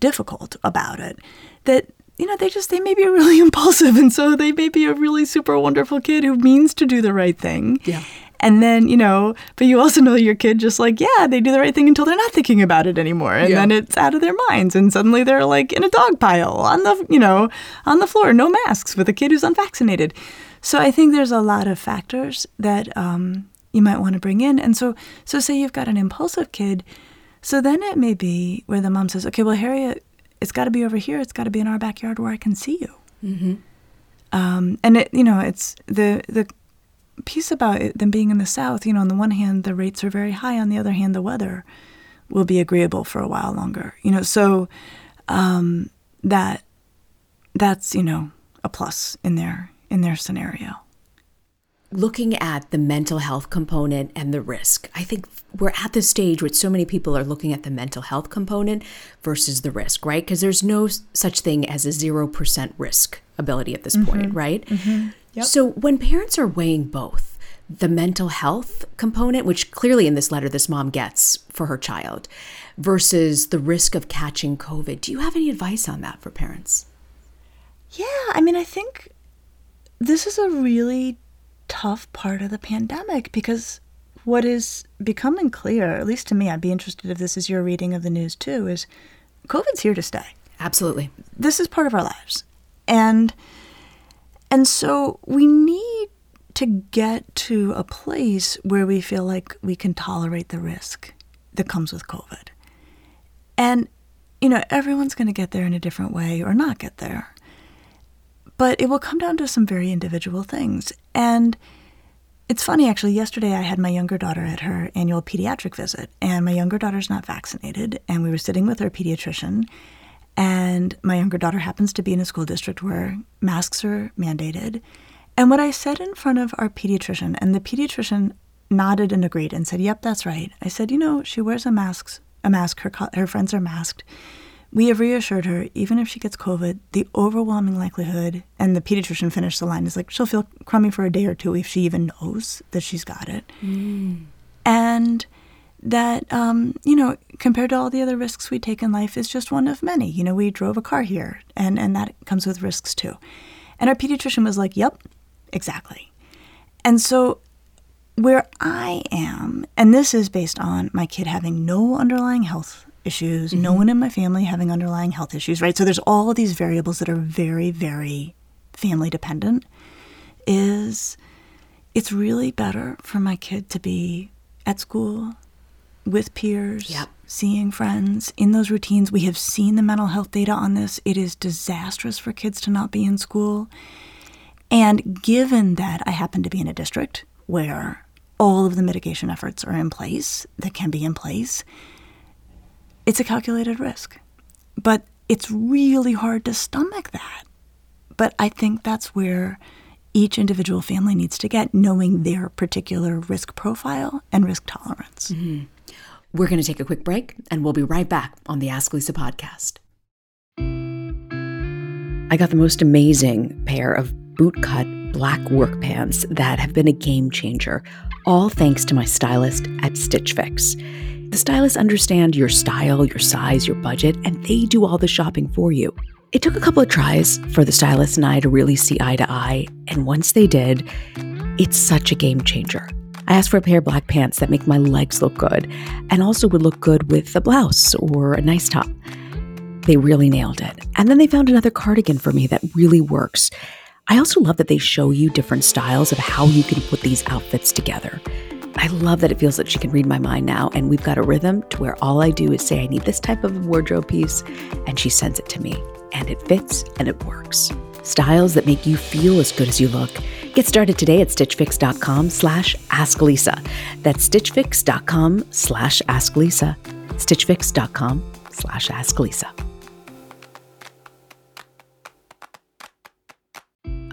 difficult 0.00 0.56
about 0.64 1.00
it. 1.00 1.18
That, 1.64 1.86
you 2.18 2.26
know, 2.26 2.36
they 2.36 2.48
just, 2.48 2.70
they 2.70 2.80
may 2.80 2.94
be 2.94 3.06
really 3.06 3.38
impulsive. 3.46 3.96
And 3.96 4.12
so 4.12 4.36
they 4.36 4.52
may 4.52 4.68
be 4.68 4.86
a 4.86 4.94
really 4.94 5.24
super 5.24 5.58
wonderful 5.58 6.00
kid 6.00 6.24
who 6.24 6.36
means 6.36 6.74
to 6.74 6.86
do 6.86 7.02
the 7.02 7.12
right 7.12 7.38
thing. 7.38 7.78
Yeah. 7.84 8.02
And 8.42 8.60
then, 8.62 8.88
you 8.88 8.96
know, 8.96 9.34
but 9.56 9.68
you 9.68 9.80
also 9.80 10.00
know 10.00 10.14
your 10.16 10.34
kid 10.34 10.58
just 10.58 10.80
like, 10.80 11.00
yeah, 11.00 11.26
they 11.28 11.40
do 11.40 11.52
the 11.52 11.60
right 11.60 11.74
thing 11.74 11.86
until 11.88 12.04
they're 12.04 12.16
not 12.16 12.32
thinking 12.32 12.60
about 12.60 12.86
it 12.88 12.98
anymore. 12.98 13.34
And 13.34 13.48
Yeah. 13.50 13.56
then 13.60 13.70
it's 13.70 13.96
out 13.96 14.14
of 14.14 14.20
their 14.20 14.34
minds. 14.50 14.74
And 14.74 14.92
suddenly 14.92 15.22
they're 15.22 15.44
like 15.44 15.72
in 15.72 15.84
a 15.84 15.88
dog 15.88 16.18
pile 16.18 16.54
on 16.54 16.82
the, 16.82 17.06
you 17.08 17.20
know, 17.20 17.48
on 17.86 18.00
the 18.00 18.06
floor, 18.08 18.32
no 18.32 18.50
masks 18.66 18.96
with 18.96 19.08
a 19.08 19.12
kid 19.12 19.30
who's 19.30 19.44
unvaccinated. 19.44 20.12
So 20.60 20.78
I 20.80 20.90
think 20.90 21.12
there's 21.12 21.30
a 21.32 21.40
lot 21.40 21.66
of 21.68 21.78
factors 21.78 22.46
that 22.58 22.94
um, 22.96 23.48
you 23.72 23.80
might 23.82 23.98
want 23.98 24.14
to 24.14 24.20
bring 24.20 24.40
in. 24.40 24.58
And 24.58 24.76
so, 24.76 24.94
so 25.24 25.38
say 25.40 25.56
you've 25.56 25.72
got 25.72 25.86
an 25.88 25.96
impulsive 25.96 26.50
kid. 26.52 26.82
So 27.42 27.60
then 27.60 27.82
it 27.82 27.96
may 27.96 28.14
be 28.14 28.64
where 28.66 28.80
the 28.80 28.90
mom 28.90 29.08
says, 29.08 29.24
okay, 29.26 29.42
well, 29.44 29.56
Harriet, 29.56 30.04
it's 30.40 30.52
got 30.52 30.64
to 30.64 30.70
be 30.70 30.84
over 30.84 30.96
here. 30.96 31.20
It's 31.20 31.32
got 31.32 31.44
to 31.44 31.50
be 31.50 31.60
in 31.60 31.66
our 31.68 31.78
backyard 31.78 32.18
where 32.18 32.32
I 32.32 32.36
can 32.36 32.54
see 32.56 32.78
you. 32.80 33.58
Um, 34.32 34.78
and 34.82 34.96
it, 34.96 35.10
you 35.12 35.22
know, 35.24 35.38
it's 35.40 35.76
the 35.86 36.22
the 36.28 36.46
piece 37.24 37.50
about 37.50 37.80
it, 37.82 37.98
them 37.98 38.10
being 38.10 38.30
in 38.30 38.38
the 38.38 38.46
South. 38.46 38.86
You 38.86 38.92
know, 38.92 39.00
on 39.00 39.08
the 39.08 39.14
one 39.14 39.30
hand, 39.32 39.64
the 39.64 39.74
rates 39.74 40.02
are 40.04 40.10
very 40.10 40.32
high. 40.32 40.58
On 40.58 40.68
the 40.68 40.78
other 40.78 40.92
hand, 40.92 41.14
the 41.14 41.22
weather 41.22 41.64
will 42.30 42.44
be 42.44 42.60
agreeable 42.60 43.04
for 43.04 43.20
a 43.20 43.28
while 43.28 43.52
longer. 43.52 43.94
You 44.02 44.10
know, 44.12 44.22
so 44.22 44.68
um, 45.28 45.90
that 46.24 46.62
that's 47.54 47.94
you 47.94 48.02
know 48.02 48.30
a 48.64 48.68
plus 48.68 49.16
in 49.22 49.34
their 49.34 49.70
in 49.90 50.00
their 50.00 50.16
scenario. 50.16 50.76
looking 51.92 52.34
at 52.38 52.70
the 52.70 52.78
mental 52.78 53.18
health 53.18 53.50
component 53.50 54.10
and 54.16 54.32
the 54.32 54.40
risk. 54.40 54.88
I 54.94 55.04
think 55.04 55.28
we're 55.58 55.74
at 55.84 55.92
the 55.92 56.00
stage 56.00 56.40
where 56.40 56.52
so 56.52 56.70
many 56.70 56.86
people 56.86 57.16
are 57.16 57.24
looking 57.24 57.52
at 57.52 57.64
the 57.64 57.70
mental 57.70 58.00
health 58.02 58.30
component 58.30 58.82
versus 59.22 59.60
the 59.60 59.70
risk, 59.70 60.06
right? 60.06 60.24
Because 60.24 60.40
there's 60.40 60.62
no 60.62 60.88
such 61.12 61.40
thing 61.40 61.68
as 61.68 61.84
a 61.84 61.90
0% 61.90 62.72
risk 62.78 63.20
ability 63.36 63.74
at 63.74 63.82
this 63.82 63.96
point, 63.96 64.32
right? 64.34 64.64
So 65.40 65.70
when 65.70 65.98
parents 65.98 66.38
are 66.38 66.46
weighing 66.46 66.84
both, 66.84 67.38
the 67.70 67.88
mental 67.88 68.28
health 68.28 68.84
component, 68.96 69.46
which 69.46 69.70
clearly 69.70 70.06
in 70.06 70.14
this 70.14 70.30
letter 70.30 70.48
this 70.48 70.68
mom 70.68 70.90
gets 70.90 71.38
for 71.48 71.66
her 71.66 71.78
child, 71.78 72.28
versus 72.76 73.48
the 73.48 73.58
risk 73.58 73.94
of 73.94 74.08
catching 74.08 74.56
COVID, 74.56 75.00
do 75.00 75.12
you 75.12 75.20
have 75.20 75.36
any 75.36 75.48
advice 75.48 75.88
on 75.88 76.00
that 76.02 76.20
for 76.20 76.30
parents? 76.30 76.86
Yeah, 77.92 78.06
I 78.32 78.40
mean, 78.40 78.56
I 78.56 78.64
think 78.64 79.08
this 79.98 80.26
is 80.26 80.38
a 80.38 80.50
really 80.50 81.18
tough 81.68 82.12
part 82.12 82.42
of 82.42 82.50
the 82.50 82.58
pandemic 82.58 83.32
because 83.32 83.80
what 84.24 84.44
is 84.44 84.84
becoming 85.02 85.50
clear, 85.50 85.96
at 85.96 86.06
least 86.06 86.26
to 86.28 86.34
me, 86.34 86.50
I'd 86.50 86.60
be 86.60 86.72
interested 86.72 87.10
if 87.10 87.18
this 87.18 87.36
is 87.36 87.48
your 87.48 87.62
reading 87.62 87.94
of 87.94 88.02
the 88.02 88.10
news 88.10 88.34
too, 88.34 88.66
is 88.66 88.86
COVID's 89.48 89.80
here 89.80 89.94
to 89.94 90.02
stay. 90.02 90.34
Absolutely. 90.60 91.10
This 91.36 91.58
is 91.58 91.68
part 91.68 91.86
of 91.86 91.94
our 91.94 92.04
lives. 92.04 92.44
And 92.86 93.34
and 94.52 94.68
so 94.68 95.18
we 95.26 95.46
need 95.46 96.08
to 96.54 96.66
get 96.66 97.34
to 97.34 97.72
a 97.72 97.82
place 97.82 98.54
where 98.62 98.86
we 98.86 99.00
feel 99.00 99.24
like 99.24 99.56
we 99.62 99.74
can 99.74 99.94
tolerate 99.94 100.50
the 100.50 100.60
risk 100.60 101.12
that 101.54 101.68
comes 101.68 101.92
with 101.92 102.06
COVID. 102.06 102.48
And 103.58 103.88
you 104.40 104.48
know, 104.48 104.62
everyone's 104.70 105.14
going 105.14 105.28
to 105.28 105.32
get 105.32 105.52
there 105.52 105.66
in 105.66 105.72
a 105.72 105.80
different 105.80 106.12
way 106.12 106.42
or 106.42 106.54
not 106.54 106.78
get 106.78 106.98
there 106.98 107.32
but 108.62 108.80
it 108.80 108.88
will 108.88 109.00
come 109.00 109.18
down 109.18 109.36
to 109.36 109.48
some 109.48 109.66
very 109.66 109.90
individual 109.90 110.44
things. 110.44 110.92
And 111.16 111.56
it's 112.48 112.62
funny, 112.62 112.88
actually, 112.88 113.12
yesterday 113.12 113.54
I 113.54 113.60
had 113.62 113.76
my 113.76 113.88
younger 113.88 114.16
daughter 114.16 114.44
at 114.44 114.60
her 114.60 114.88
annual 114.94 115.20
pediatric 115.20 115.74
visit, 115.74 116.10
and 116.20 116.44
my 116.44 116.52
younger 116.52 116.78
daughter's 116.78 117.10
not 117.10 117.26
vaccinated, 117.26 117.98
and 118.06 118.22
we 118.22 118.30
were 118.30 118.38
sitting 118.38 118.64
with 118.64 118.78
her 118.78 118.88
pediatrician. 118.88 119.64
And 120.42 120.96
my 121.04 121.18
younger 121.18 121.38
daughter 121.38 121.60
happens 121.60 121.92
to 121.92 122.02
be 122.02 122.12
in 122.12 122.18
a 122.18 122.24
school 122.24 122.44
district 122.44 122.82
where 122.82 123.16
masks 123.40 123.84
are 123.84 124.10
mandated. 124.18 124.82
And 125.36 125.50
what 125.50 125.60
I 125.60 125.70
said 125.70 126.00
in 126.00 126.16
front 126.16 126.40
of 126.40 126.52
our 126.58 126.68
pediatrician, 126.68 127.36
and 127.38 127.54
the 127.54 127.60
pediatrician 127.60 128.32
nodded 128.68 129.12
and 129.12 129.24
agreed 129.24 129.52
and 129.52 129.68
said, 129.68 129.80
"Yep, 129.80 130.02
that's 130.02 130.26
right." 130.26 130.50
I 130.60 130.66
said, 130.66 130.90
"You 130.90 130.98
know, 130.98 131.22
she 131.22 131.40
wears 131.40 131.64
a 131.64 131.70
mask. 131.70 132.20
A 132.42 132.50
mask. 132.50 132.80
Her 132.80 132.90
co- 132.90 133.14
her 133.14 133.28
friends 133.28 133.54
are 133.54 133.60
masked. 133.60 134.02
We 134.72 134.88
have 134.88 134.98
reassured 134.98 135.44
her, 135.44 135.68
even 135.74 136.00
if 136.00 136.08
she 136.08 136.18
gets 136.18 136.36
COVID, 136.36 136.80
the 136.90 137.06
overwhelming 137.14 137.78
likelihood, 137.78 138.42
and 138.58 138.74
the 138.74 138.80
pediatrician 138.80 139.30
finished 139.30 139.60
the 139.60 139.66
line, 139.66 139.86
is 139.86 139.96
like 139.96 140.10
she'll 140.10 140.26
feel 140.26 140.48
crummy 140.64 140.90
for 140.90 141.04
a 141.04 141.12
day 141.12 141.26
or 141.26 141.36
two 141.36 141.54
if 141.54 141.68
she 141.68 141.82
even 141.82 142.10
knows 142.20 142.62
that 142.72 142.82
she's 142.82 143.04
got 143.04 143.28
it. 143.28 143.44
Mm. 143.62 144.24
And 144.64 145.24
that, 145.82 146.32
um, 146.32 146.74
you 146.84 146.94
know, 146.94 147.16
compared 147.38 147.70
to 147.70 147.76
all 147.76 147.90
the 147.90 148.02
other 148.02 148.16
risks 148.16 148.50
we 148.50 148.58
take 148.58 148.82
in 148.82 148.92
life, 148.92 149.16
is 149.16 149.28
just 149.28 149.50
one 149.50 149.66
of 149.66 149.82
many. 149.82 150.08
You 150.08 150.24
know, 150.24 150.34
we 150.34 150.50
drove 150.50 150.76
a 150.76 150.82
car 150.82 151.02
here, 151.02 151.40
and, 151.56 151.78
and 151.78 151.94
that 151.96 152.14
comes 152.24 152.46
with 152.46 152.62
risks 152.62 152.94
too. 152.94 153.16
And 153.78 153.88
our 153.88 153.96
pediatrician 153.96 154.44
was 154.44 154.56
like, 154.56 154.76
yep, 154.76 155.02
exactly. 155.52 156.12
And 156.84 157.00
so 157.00 157.40
where 158.14 158.48
I 158.60 159.02
am, 159.10 159.66
and 159.76 159.92
this 159.92 160.14
is 160.14 160.28
based 160.28 160.58
on 160.58 160.90
my 160.92 161.06
kid 161.06 161.26
having 161.26 161.64
no 161.64 161.96
underlying 161.96 162.44
health 162.44 162.86
issues, 163.04 163.52
no 163.52 163.72
one 163.72 163.88
in 163.88 163.98
my 163.98 164.08
family 164.08 164.44
having 164.44 164.70
underlying 164.70 165.12
health 165.12 165.34
issues, 165.34 165.60
right? 165.60 165.76
So 165.76 165.84
there's 165.84 165.98
all 166.00 166.30
of 166.30 166.36
these 166.36 166.52
variables 166.52 167.00
that 167.00 167.08
are 167.08 167.16
very, 167.16 167.70
very 167.70 168.34
family 168.72 169.10
dependent. 169.10 169.64
Is 170.46 171.16
it's 171.94 172.12
really 172.12 172.50
better 172.50 172.96
for 173.02 173.20
my 173.20 173.36
kid 173.36 173.68
to 173.70 173.80
be 173.80 174.30
at 174.66 174.80
school 174.80 175.34
with 176.04 176.34
peers, 176.34 176.90
Yep. 176.90 177.08
seeing 177.26 177.70
friends 177.70 178.32
in 178.36 178.52
those 178.52 178.70
routines. 178.70 179.12
We 179.12 179.20
have 179.20 179.38
seen 179.38 179.76
the 179.76 179.82
mental 179.82 180.08
health 180.08 180.30
data 180.30 180.52
on 180.52 180.74
this. 180.74 181.00
It 181.04 181.16
is 181.16 181.34
disastrous 181.34 182.18
for 182.18 182.32
kids 182.32 182.60
to 182.62 182.70
not 182.70 182.90
be 182.90 183.04
in 183.04 183.18
school. 183.18 183.68
And 184.70 185.22
given 185.22 185.76
that 185.76 186.02
I 186.06 186.10
happen 186.10 186.42
to 186.42 186.50
be 186.50 186.60
in 186.60 186.66
a 186.66 186.72
district 186.72 187.24
where 187.46 188.06
all 188.38 188.66
of 188.66 188.74
the 188.76 188.82
mitigation 188.82 189.30
efforts 189.30 189.62
are 189.64 189.74
in 189.74 189.90
place 189.90 190.46
that 190.58 190.74
can 190.74 190.90
be 190.90 191.04
in 191.04 191.14
place, 191.14 191.62
it's 193.06 193.20
a 193.20 193.24
calculated 193.24 193.78
risk. 193.78 194.18
But 194.80 195.04
it's 195.28 195.50
really 195.50 196.12
hard 196.14 196.44
to 196.46 196.54
stomach 196.54 197.10
that. 197.12 197.44
But 198.16 198.34
I 198.38 198.48
think 198.48 198.82
that's 198.82 199.14
where 199.14 199.58
each 200.14 200.38
individual 200.38 200.82
family 200.82 201.14
needs 201.14 201.38
to 201.38 201.48
get, 201.48 201.72
knowing 201.72 202.22
their 202.22 202.48
particular 202.50 203.18
risk 203.20 203.54
profile 203.54 204.22
and 204.30 204.44
risk 204.44 204.64
tolerance. 204.66 205.30
Mm-hmm. 205.30 205.64
We're 206.34 206.48
going 206.48 206.60
to 206.60 206.66
take 206.66 206.80
a 206.80 206.84
quick 206.84 207.04
break 207.04 207.34
and 207.50 207.62
we'll 207.62 207.74
be 207.74 207.82
right 207.82 208.08
back 208.08 208.36
on 208.46 208.58
the 208.58 208.70
Ask 208.70 208.94
Lisa 208.94 209.12
podcast. 209.12 209.78
I 212.32 212.36
got 212.38 212.48
the 212.48 212.56
most 212.56 212.80
amazing 212.80 213.62
pair 213.66 213.92
of 213.92 214.14
bootcut 214.34 215.12
black 215.12 215.40
work 215.50 215.78
pants 215.82 216.24
that 216.30 216.58
have 216.58 216.72
been 216.72 216.88
a 216.88 216.92
game 216.92 217.30
changer, 217.30 217.82
all 218.24 218.48
thanks 218.48 218.86
to 218.86 218.94
my 218.94 219.04
stylist 219.04 219.66
at 219.82 219.98
Stitch 219.98 220.32
Fix. 220.32 220.74
The 221.28 221.36
stylists 221.36 221.76
understand 221.76 222.34
your 222.34 222.48
style, 222.48 223.04
your 223.04 223.18
size, 223.18 223.66
your 223.66 223.76
budget, 223.76 224.16
and 224.24 224.42
they 224.46 224.64
do 224.64 224.86
all 224.86 224.96
the 224.96 225.08
shopping 225.08 225.48
for 225.48 225.70
you. 225.70 225.94
It 226.32 226.40
took 226.40 226.56
a 226.56 226.60
couple 226.60 226.82
of 226.82 226.88
tries 226.88 227.36
for 227.52 227.62
the 227.62 227.72
stylist 227.72 228.16
and 228.16 228.24
I 228.24 228.40
to 228.40 228.48
really 228.48 228.76
see 228.76 228.96
eye 229.02 229.16
to 229.16 229.30
eye, 229.30 229.66
and 229.88 230.06
once 230.06 230.32
they 230.32 230.46
did, 230.46 230.88
it's 231.58 231.76
such 231.76 232.10
a 232.10 232.14
game 232.14 232.40
changer. 232.40 232.88
I 233.28 233.34
asked 233.34 233.50
for 233.50 233.56
a 233.56 233.62
pair 233.62 233.78
of 233.78 233.84
black 233.84 234.06
pants 234.08 234.38
that 234.40 234.50
make 234.50 234.66
my 234.66 234.78
legs 234.78 235.22
look 235.22 235.34
good 235.34 235.70
and 236.10 236.22
also 236.22 236.48
would 236.48 236.62
look 236.62 236.80
good 236.80 237.10
with 237.10 237.34
a 237.36 237.40
blouse 237.40 237.94
or 237.96 238.34
a 238.34 238.42
nice 238.42 238.68
top. 238.68 238.88
They 239.86 239.96
really 239.96 240.30
nailed 240.30 240.60
it. 240.60 240.86
And 240.96 241.08
then 241.08 241.18
they 241.18 241.26
found 241.26 241.48
another 241.48 241.70
cardigan 241.70 242.18
for 242.18 242.32
me 242.32 242.46
that 242.48 242.62
really 242.74 243.00
works. 243.00 243.50
I 244.08 244.18
also 244.18 244.40
love 244.40 244.56
that 244.56 244.68
they 244.68 244.78
show 244.78 245.10
you 245.10 245.30
different 245.30 245.64
styles 245.64 246.12
of 246.12 246.18
how 246.18 246.46
you 246.46 246.62
can 246.62 246.82
put 246.82 247.00
these 247.00 247.26
outfits 247.28 247.72
together. 247.72 248.20
I 248.76 248.88
love 248.88 249.20
that 249.20 249.30
it 249.30 249.38
feels 249.38 249.56
that 249.56 249.70
she 249.70 249.78
can 249.78 249.90
read 249.90 250.06
my 250.06 250.18
mind 250.18 250.46
now, 250.46 250.70
and 250.74 250.88
we've 250.88 251.02
got 251.02 251.18
a 251.18 251.22
rhythm 251.22 251.62
to 251.70 251.80
where 251.80 252.02
all 252.02 252.22
I 252.22 252.30
do 252.30 252.52
is 252.52 252.62
say, 252.66 252.82
I 252.82 252.86
need 252.86 253.02
this 253.02 253.20
type 253.20 253.44
of 253.44 253.66
wardrobe 253.66 254.08
piece, 254.08 254.42
and 254.86 254.98
she 254.98 255.08
sends 255.08 255.38
it 255.38 255.48
to 255.50 255.60
me. 255.62 255.80
And 256.12 256.28
it 256.28 256.42
fits 256.48 256.84
and 256.98 257.06
it 257.08 257.24
works. 257.24 257.70
Styles 258.02 258.54
that 258.54 258.66
make 258.66 258.86
you 258.86 258.96
feel 258.96 259.40
as 259.40 259.52
good 259.52 259.68
as 259.68 259.80
you 259.80 259.88
look. 259.88 260.10
Get 260.54 260.66
started 260.66 260.98
today 260.98 261.20
at 261.20 261.28
stitchfix.com 261.28 262.30
slash 262.30 262.76
asklisa. 262.90 263.66
That's 264.02 264.28
stitchfix.com 264.28 265.46
slash 265.50 266.02
asklisa. 266.02 266.76
stitchfix.com 267.08 268.32
slash 268.50 268.88
asklisa. 268.88 269.50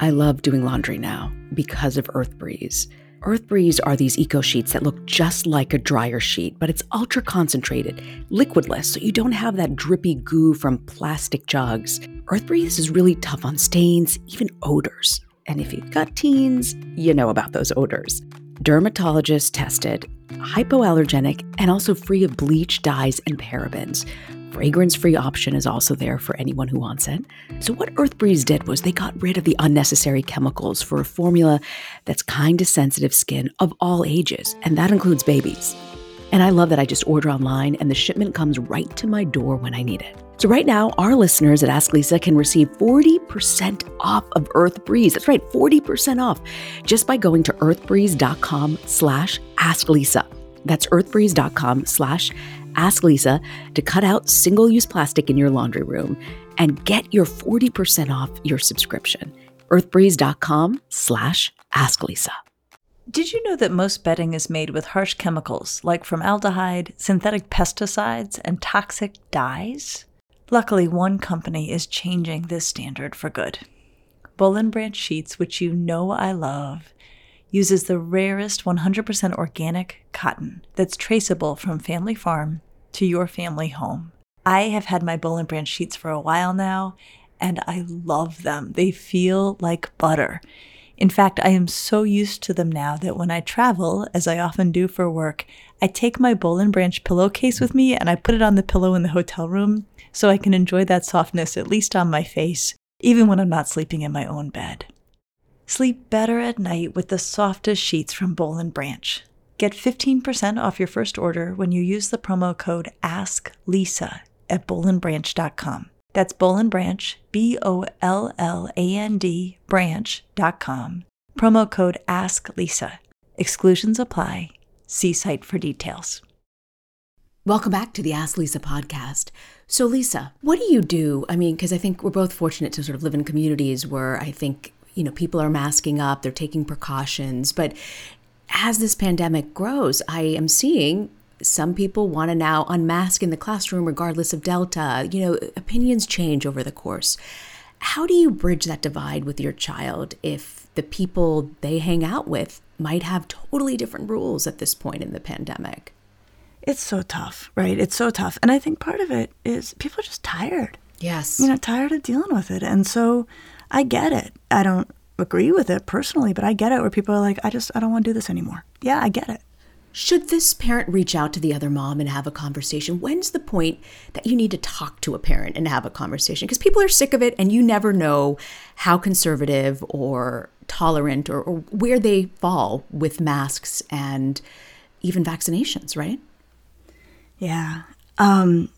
I 0.02 0.12
love 0.12 0.42
doing 0.42 0.64
laundry 0.64 0.98
now 0.98 1.32
because 1.54 1.98
of 1.98 2.10
Earth 2.14 2.38
Breeze. 2.38 2.88
Earth 3.24 3.48
Breeze 3.48 3.82
are 3.82 3.98
these 3.98 4.18
eco 4.18 4.40
sheets 4.40 4.72
that 4.72 4.84
look 4.84 5.06
just 5.06 5.46
like 5.46 5.74
a 5.74 5.78
dryer 5.78 6.22
sheet, 6.22 6.58
but 6.58 6.70
it's 6.70 6.84
ultra 6.94 7.22
concentrated, 7.22 7.98
liquidless, 8.32 8.86
so 8.86 9.00
you 9.02 9.12
don't 9.12 9.34
have 9.34 9.58
that 9.58 9.76
drippy 9.76 10.16
goo 10.16 10.54
from 10.54 10.78
plastic 10.78 11.46
jugs. 11.46 12.00
Earth 12.28 12.46
Breeze 12.46 12.80
is 12.80 12.90
really 12.90 13.16
tough 13.16 13.44
on 13.44 13.58
stains, 13.58 14.18
even 14.28 14.48
odors. 14.64 15.20
And 15.48 15.60
if 15.60 15.74
you've 15.74 15.92
got 15.92 16.16
teens, 16.16 16.76
you 16.96 17.14
know 17.14 17.30
about 17.30 17.52
those 17.52 17.74
odors. 17.76 18.22
Dermatologist 18.62 19.54
tested, 19.54 20.10
hypoallergenic, 20.30 21.44
and 21.58 21.70
also 21.70 21.94
free 21.94 22.24
of 22.24 22.38
bleach, 22.38 22.82
dyes, 22.82 23.20
and 23.28 23.38
parabens. 23.38 24.06
Fragrance 24.52 24.96
free 24.96 25.16
option 25.16 25.56
is 25.56 25.66
also 25.66 25.96
there 25.96 26.20
for 26.20 26.36
anyone 26.38 26.68
who 26.68 26.80
wants 26.80 27.08
it. 27.08 27.24
So, 27.60 27.74
what 27.74 27.94
Earth 27.98 28.18
Breeze 28.18 28.44
did 28.44 28.68
was 28.68 28.82
they 28.82 28.92
got 28.92 29.22
rid 29.22 29.38
of 29.38 29.44
the 29.44 29.56
unnecessary 29.60 30.22
chemicals 30.22 30.82
for 30.82 31.00
a 31.00 31.06
formula 31.06 31.60
that's 32.06 32.22
kind 32.22 32.60
to 32.60 32.66
sensitive 32.66 33.14
skin 33.14 33.50
of 33.60 33.74
all 33.80 34.06
ages, 34.06 34.56
and 34.64 34.78
that 34.78 34.92
includes 34.92 35.24
babies. 35.24 35.76
And 36.32 36.44
I 36.44 36.50
love 36.50 36.70
that 36.70 36.80
I 36.80 36.86
just 36.86 37.08
order 37.08 37.30
online 37.30 37.76
and 37.76 37.90
the 37.90 37.96
shipment 37.96 38.36
comes 38.36 38.60
right 38.60 38.96
to 38.98 39.08
my 39.08 39.24
door 39.24 39.56
when 39.56 39.74
I 39.74 39.82
need 39.82 40.02
it. 40.02 40.16
So 40.38 40.48
right 40.48 40.66
now, 40.66 40.92
our 40.92 41.16
listeners 41.16 41.64
at 41.64 41.70
Ask 41.70 41.92
Lisa 41.92 42.18
can 42.18 42.38
receive 42.38 42.70
40% 42.78 43.90
off 44.00 44.24
of 44.34 44.48
Earth 44.54 44.86
Breeze. 44.86 45.14
That's 45.14 45.28
right, 45.28 45.44
40% 45.52 46.22
off 46.24 46.40
just 46.84 47.08
by 47.08 47.18
going 47.18 47.44
to 47.44 47.54
earthbreeze.com 47.54 48.78
slash 48.86 49.40
ask 49.58 49.90
Lisa. 49.90 50.26
That's 50.66 50.86
earthbreeze.com 50.88 51.86
slash 51.86 52.32
ask 52.76 53.04
Lisa 53.04 53.40
to 53.74 53.82
cut 53.82 54.04
out 54.04 54.30
single-use 54.30 54.86
plastic 54.86 55.30
in 55.30 55.38
your 55.38 55.50
laundry 55.50 55.84
room 55.84 56.18
and 56.58 56.84
get 56.86 57.14
your 57.14 57.26
40% 57.26 58.10
off 58.10 58.30
your 58.44 58.60
subscription. 58.60 59.34
earthbreeze.com 59.70 60.82
slash 60.90 61.54
ask 61.74 62.04
Lisa. 62.04 62.32
Did 63.10 63.34
you 63.34 63.42
know 63.44 63.56
that 63.56 63.72
most 63.72 64.04
bedding 64.04 64.34
is 64.36 64.52
made 64.52 64.70
with 64.70 64.86
harsh 64.86 65.16
chemicals 65.16 65.82
like 65.84 66.06
formaldehyde, 66.06 66.94
synthetic 66.96 67.50
pesticides, 67.50 68.40
and 68.46 68.62
toxic 68.62 69.16
dyes? 69.32 70.06
Luckily, 70.52 70.88
one 70.88 71.18
company 71.18 71.72
is 71.72 71.88
changing 71.88 72.44
this 72.44 72.68
standard 72.68 73.16
for 73.16 73.32
good. 73.32 73.60
Boll 74.38 74.62
& 74.64 74.70
Branch 74.70 74.96
Sheets, 74.96 75.40
which 75.40 75.60
you 75.60 75.74
know 75.74 76.12
I 76.12 76.32
love, 76.32 76.94
uses 77.52 77.84
the 77.84 78.00
rarest 78.00 78.66
100% 78.66 79.34
organic 79.34 80.06
cotton 80.12 80.66
that's 80.76 80.98
traceable 80.98 81.56
from 81.56 81.80
family 81.80 82.16
farm 82.16 82.62
to 82.92 83.06
your 83.06 83.28
family 83.28 83.70
home. 83.70 84.12
I 84.46 84.64
have 84.64 84.86
had 84.86 85.04
my 85.04 85.18
Boll 85.18 85.44
& 85.44 85.46
Branch 85.46 85.68
sheets 85.68 85.96
for 85.96 86.10
a 86.10 86.20
while 86.20 86.54
now, 86.54 86.96
and 87.40 87.60
I 87.68 87.86
love 87.88 88.44
them. 88.44 88.74
They 88.74 88.92
feel 88.92 89.58
like 89.60 89.96
butter. 89.98 90.42
In 90.98 91.10
fact, 91.10 91.40
I 91.44 91.50
am 91.50 91.68
so 91.68 92.04
used 92.04 92.44
to 92.44 92.54
them 92.54 92.70
now 92.70 92.98
that 92.98 93.16
when 93.16 93.32
I 93.32 93.40
travel, 93.40 94.06
as 94.14 94.28
I 94.28 94.38
often 94.38 94.72
do 94.72 94.88
for 94.88 95.10
work, 95.10 95.46
I 95.82 95.88
take 95.88 96.20
my 96.20 96.34
Boll 96.34 96.66
& 96.66 96.72
Branch 96.72 97.04
pillowcase 97.04 97.62
with 97.62 97.74
me 97.74 97.96
and 97.96 98.10
I 98.10 98.16
put 98.16 98.36
it 98.36 98.42
on 98.42 98.56
the 98.56 98.64
pillow 98.64 98.96
in 98.96 99.04
the 99.04 99.10
hotel 99.10 99.48
room 99.48 99.86
so 100.12 100.30
I 100.30 100.38
can 100.38 100.54
enjoy 100.54 100.84
that 100.86 101.06
softness 101.06 101.56
at 101.56 101.68
least 101.68 101.96
on 101.96 102.10
my 102.10 102.24
face, 102.24 102.76
even 103.00 103.28
when 103.28 103.40
I'm 103.40 103.50
not 103.50 103.70
sleeping 103.70 104.02
in 104.02 104.12
my 104.12 104.26
own 104.26 104.50
bed. 104.50 104.88
Sleep 105.70 106.10
better 106.10 106.40
at 106.40 106.58
night 106.58 106.96
with 106.96 107.10
the 107.10 107.20
softest 107.20 107.80
sheets 107.80 108.12
from 108.12 108.34
Boll 108.34 108.64
& 108.64 108.72
Branch. 108.72 109.24
Get 109.60 109.74
15% 109.74 110.60
off 110.60 110.80
your 110.80 110.88
first 110.88 111.20
order 111.20 111.54
when 111.54 111.72
you 111.72 111.84
use 111.84 112.10
the 112.10 112.18
promo 112.18 112.58
code 112.58 112.90
ASKLISA 113.04 114.22
at 114.50 114.66
bollandbranch.com. 114.66 115.92
That's 116.14 116.34
Boll 116.34 116.64
& 116.64 116.70
Branch, 116.70 117.20
B 117.32 117.60
O 117.62 117.86
L 118.02 118.34
L 118.40 118.68
A 118.76 118.96
N 118.96 119.20
D, 119.20 119.60
branch.com. 119.68 121.06
Promo 121.38 121.70
code 121.70 122.00
ASKLISA. 122.08 122.98
Exclusions 123.38 124.00
apply. 124.00 124.50
See 124.88 125.14
site 125.14 125.46
for 125.46 125.60
details. 125.60 126.24
Welcome 127.46 127.72
back 127.72 127.94
to 127.94 128.02
the 128.02 128.14
Ask 128.14 128.38
Lisa 128.38 128.60
podcast. 128.60 129.30
So, 129.68 129.86
Lisa, 129.86 130.34
what 130.42 130.58
do 130.58 130.66
you 130.66 130.82
do? 130.82 131.26
I 131.30 131.36
mean, 131.36 131.56
because 131.56 131.72
I 131.72 131.78
think 131.78 132.02
we're 132.02 132.10
both 132.10 132.34
fortunate 132.34 132.74
to 132.74 132.84
sort 132.84 132.96
of 132.96 133.04
live 133.04 133.14
in 133.14 133.24
communities 133.24 133.86
where 133.86 134.20
I 134.20 134.32
think, 134.32 134.74
you 135.00 135.06
know, 135.06 135.12
people 135.12 135.40
are 135.40 135.50
masking 135.50 136.02
up, 136.02 136.22
they're 136.22 136.32
taking 136.32 136.66
precautions. 136.66 137.54
But 137.54 137.74
as 138.54 138.80
this 138.80 138.96
pandemic 138.96 139.54
grows, 139.54 140.02
I 140.10 140.24
am 140.24 140.50
seeing 140.50 141.10
some 141.42 141.74
people 141.74 142.10
want 142.10 142.30
to 142.30 142.36
now 142.36 142.66
unmask 142.68 143.24
in 143.24 143.30
the 143.30 143.38
classroom 143.38 143.86
regardless 143.86 144.34
of 144.34 144.44
Delta. 144.44 145.08
You 145.10 145.22
know, 145.22 145.34
opinions 145.56 146.06
change 146.06 146.46
over 146.46 146.64
the 146.64 146.72
course. 146.74 147.16
How 147.80 148.06
do 148.06 148.14
you 148.14 148.30
bridge 148.30 148.66
that 148.66 148.82
divide 148.82 149.24
with 149.24 149.40
your 149.40 149.54
child 149.54 150.16
if 150.22 150.68
the 150.76 150.84
people 150.84 151.50
they 151.62 151.80
hang 151.80 152.04
out 152.04 152.28
with 152.28 152.60
might 152.78 153.04
have 153.04 153.30
totally 153.30 153.78
different 153.78 154.10
rules 154.10 154.46
at 154.48 154.58
this 154.58 154.76
point 154.76 155.02
in 155.02 155.14
the 155.14 155.22
pandemic? 155.22 155.94
It's 156.62 156.84
so 156.84 157.04
tough, 157.04 157.52
right? 157.56 157.80
It's 157.80 157.96
so 157.96 158.10
tough. 158.10 158.38
And 158.42 158.52
I 158.52 158.60
think 158.60 158.80
part 158.80 159.00
of 159.00 159.12
it 159.12 159.32
is 159.46 159.76
people 159.76 160.02
are 160.02 160.04
just 160.04 160.26
tired. 160.26 160.78
Yes. 161.00 161.40
You 161.40 161.48
know, 161.48 161.56
tired 161.56 161.94
of 161.94 162.04
dealing 162.04 162.36
with 162.36 162.52
it. 162.52 162.64
And 162.64 162.86
so 162.86 163.28
I 163.72 163.84
get 163.84 164.14
it. 164.14 164.34
I 164.50 164.64
don't 164.64 164.90
agree 165.18 165.52
with 165.52 165.70
it 165.70 165.86
personally, 165.86 166.34
but 166.34 166.44
I 166.44 166.54
get 166.54 166.72
it 166.72 166.82
where 166.82 166.90
people 166.90 167.14
are 167.14 167.20
like, 167.20 167.40
I 167.44 167.50
just, 167.50 167.72
I 167.76 167.80
don't 167.80 167.92
want 167.92 168.06
to 168.06 168.10
do 168.10 168.14
this 168.14 168.30
anymore. 168.30 168.66
Yeah, 168.82 169.00
I 169.02 169.10
get 169.10 169.30
it. 169.30 169.42
Should 169.92 170.30
this 170.30 170.54
parent 170.54 170.88
reach 170.90 171.16
out 171.16 171.34
to 171.34 171.40
the 171.40 171.54
other 171.54 171.70
mom 171.70 172.00
and 172.00 172.08
have 172.10 172.28
a 172.28 172.32
conversation? 172.32 173.00
When's 173.00 173.32
the 173.32 173.40
point 173.40 173.80
that 174.14 174.26
you 174.26 174.36
need 174.36 174.52
to 174.52 174.58
talk 174.58 175.02
to 175.02 175.16
a 175.16 175.20
parent 175.20 175.58
and 175.58 175.68
have 175.68 175.86
a 175.86 175.90
conversation? 175.90 176.46
Because 176.46 176.60
people 176.60 176.82
are 176.82 176.88
sick 176.88 177.14
of 177.14 177.24
it 177.24 177.34
and 177.40 177.52
you 177.52 177.62
never 177.62 177.92
know 177.92 178.38
how 178.76 178.98
conservative 178.98 179.84
or 179.90 180.50
tolerant 180.68 181.30
or, 181.30 181.42
or 181.42 181.58
where 181.72 182.00
they 182.00 182.26
fall 182.40 182.86
with 182.92 183.20
masks 183.20 183.82
and 183.90 184.42
even 185.02 185.24
vaccinations, 185.24 185.98
right? 185.98 186.20
Yeah. 187.40 187.82
Um, 188.20 188.70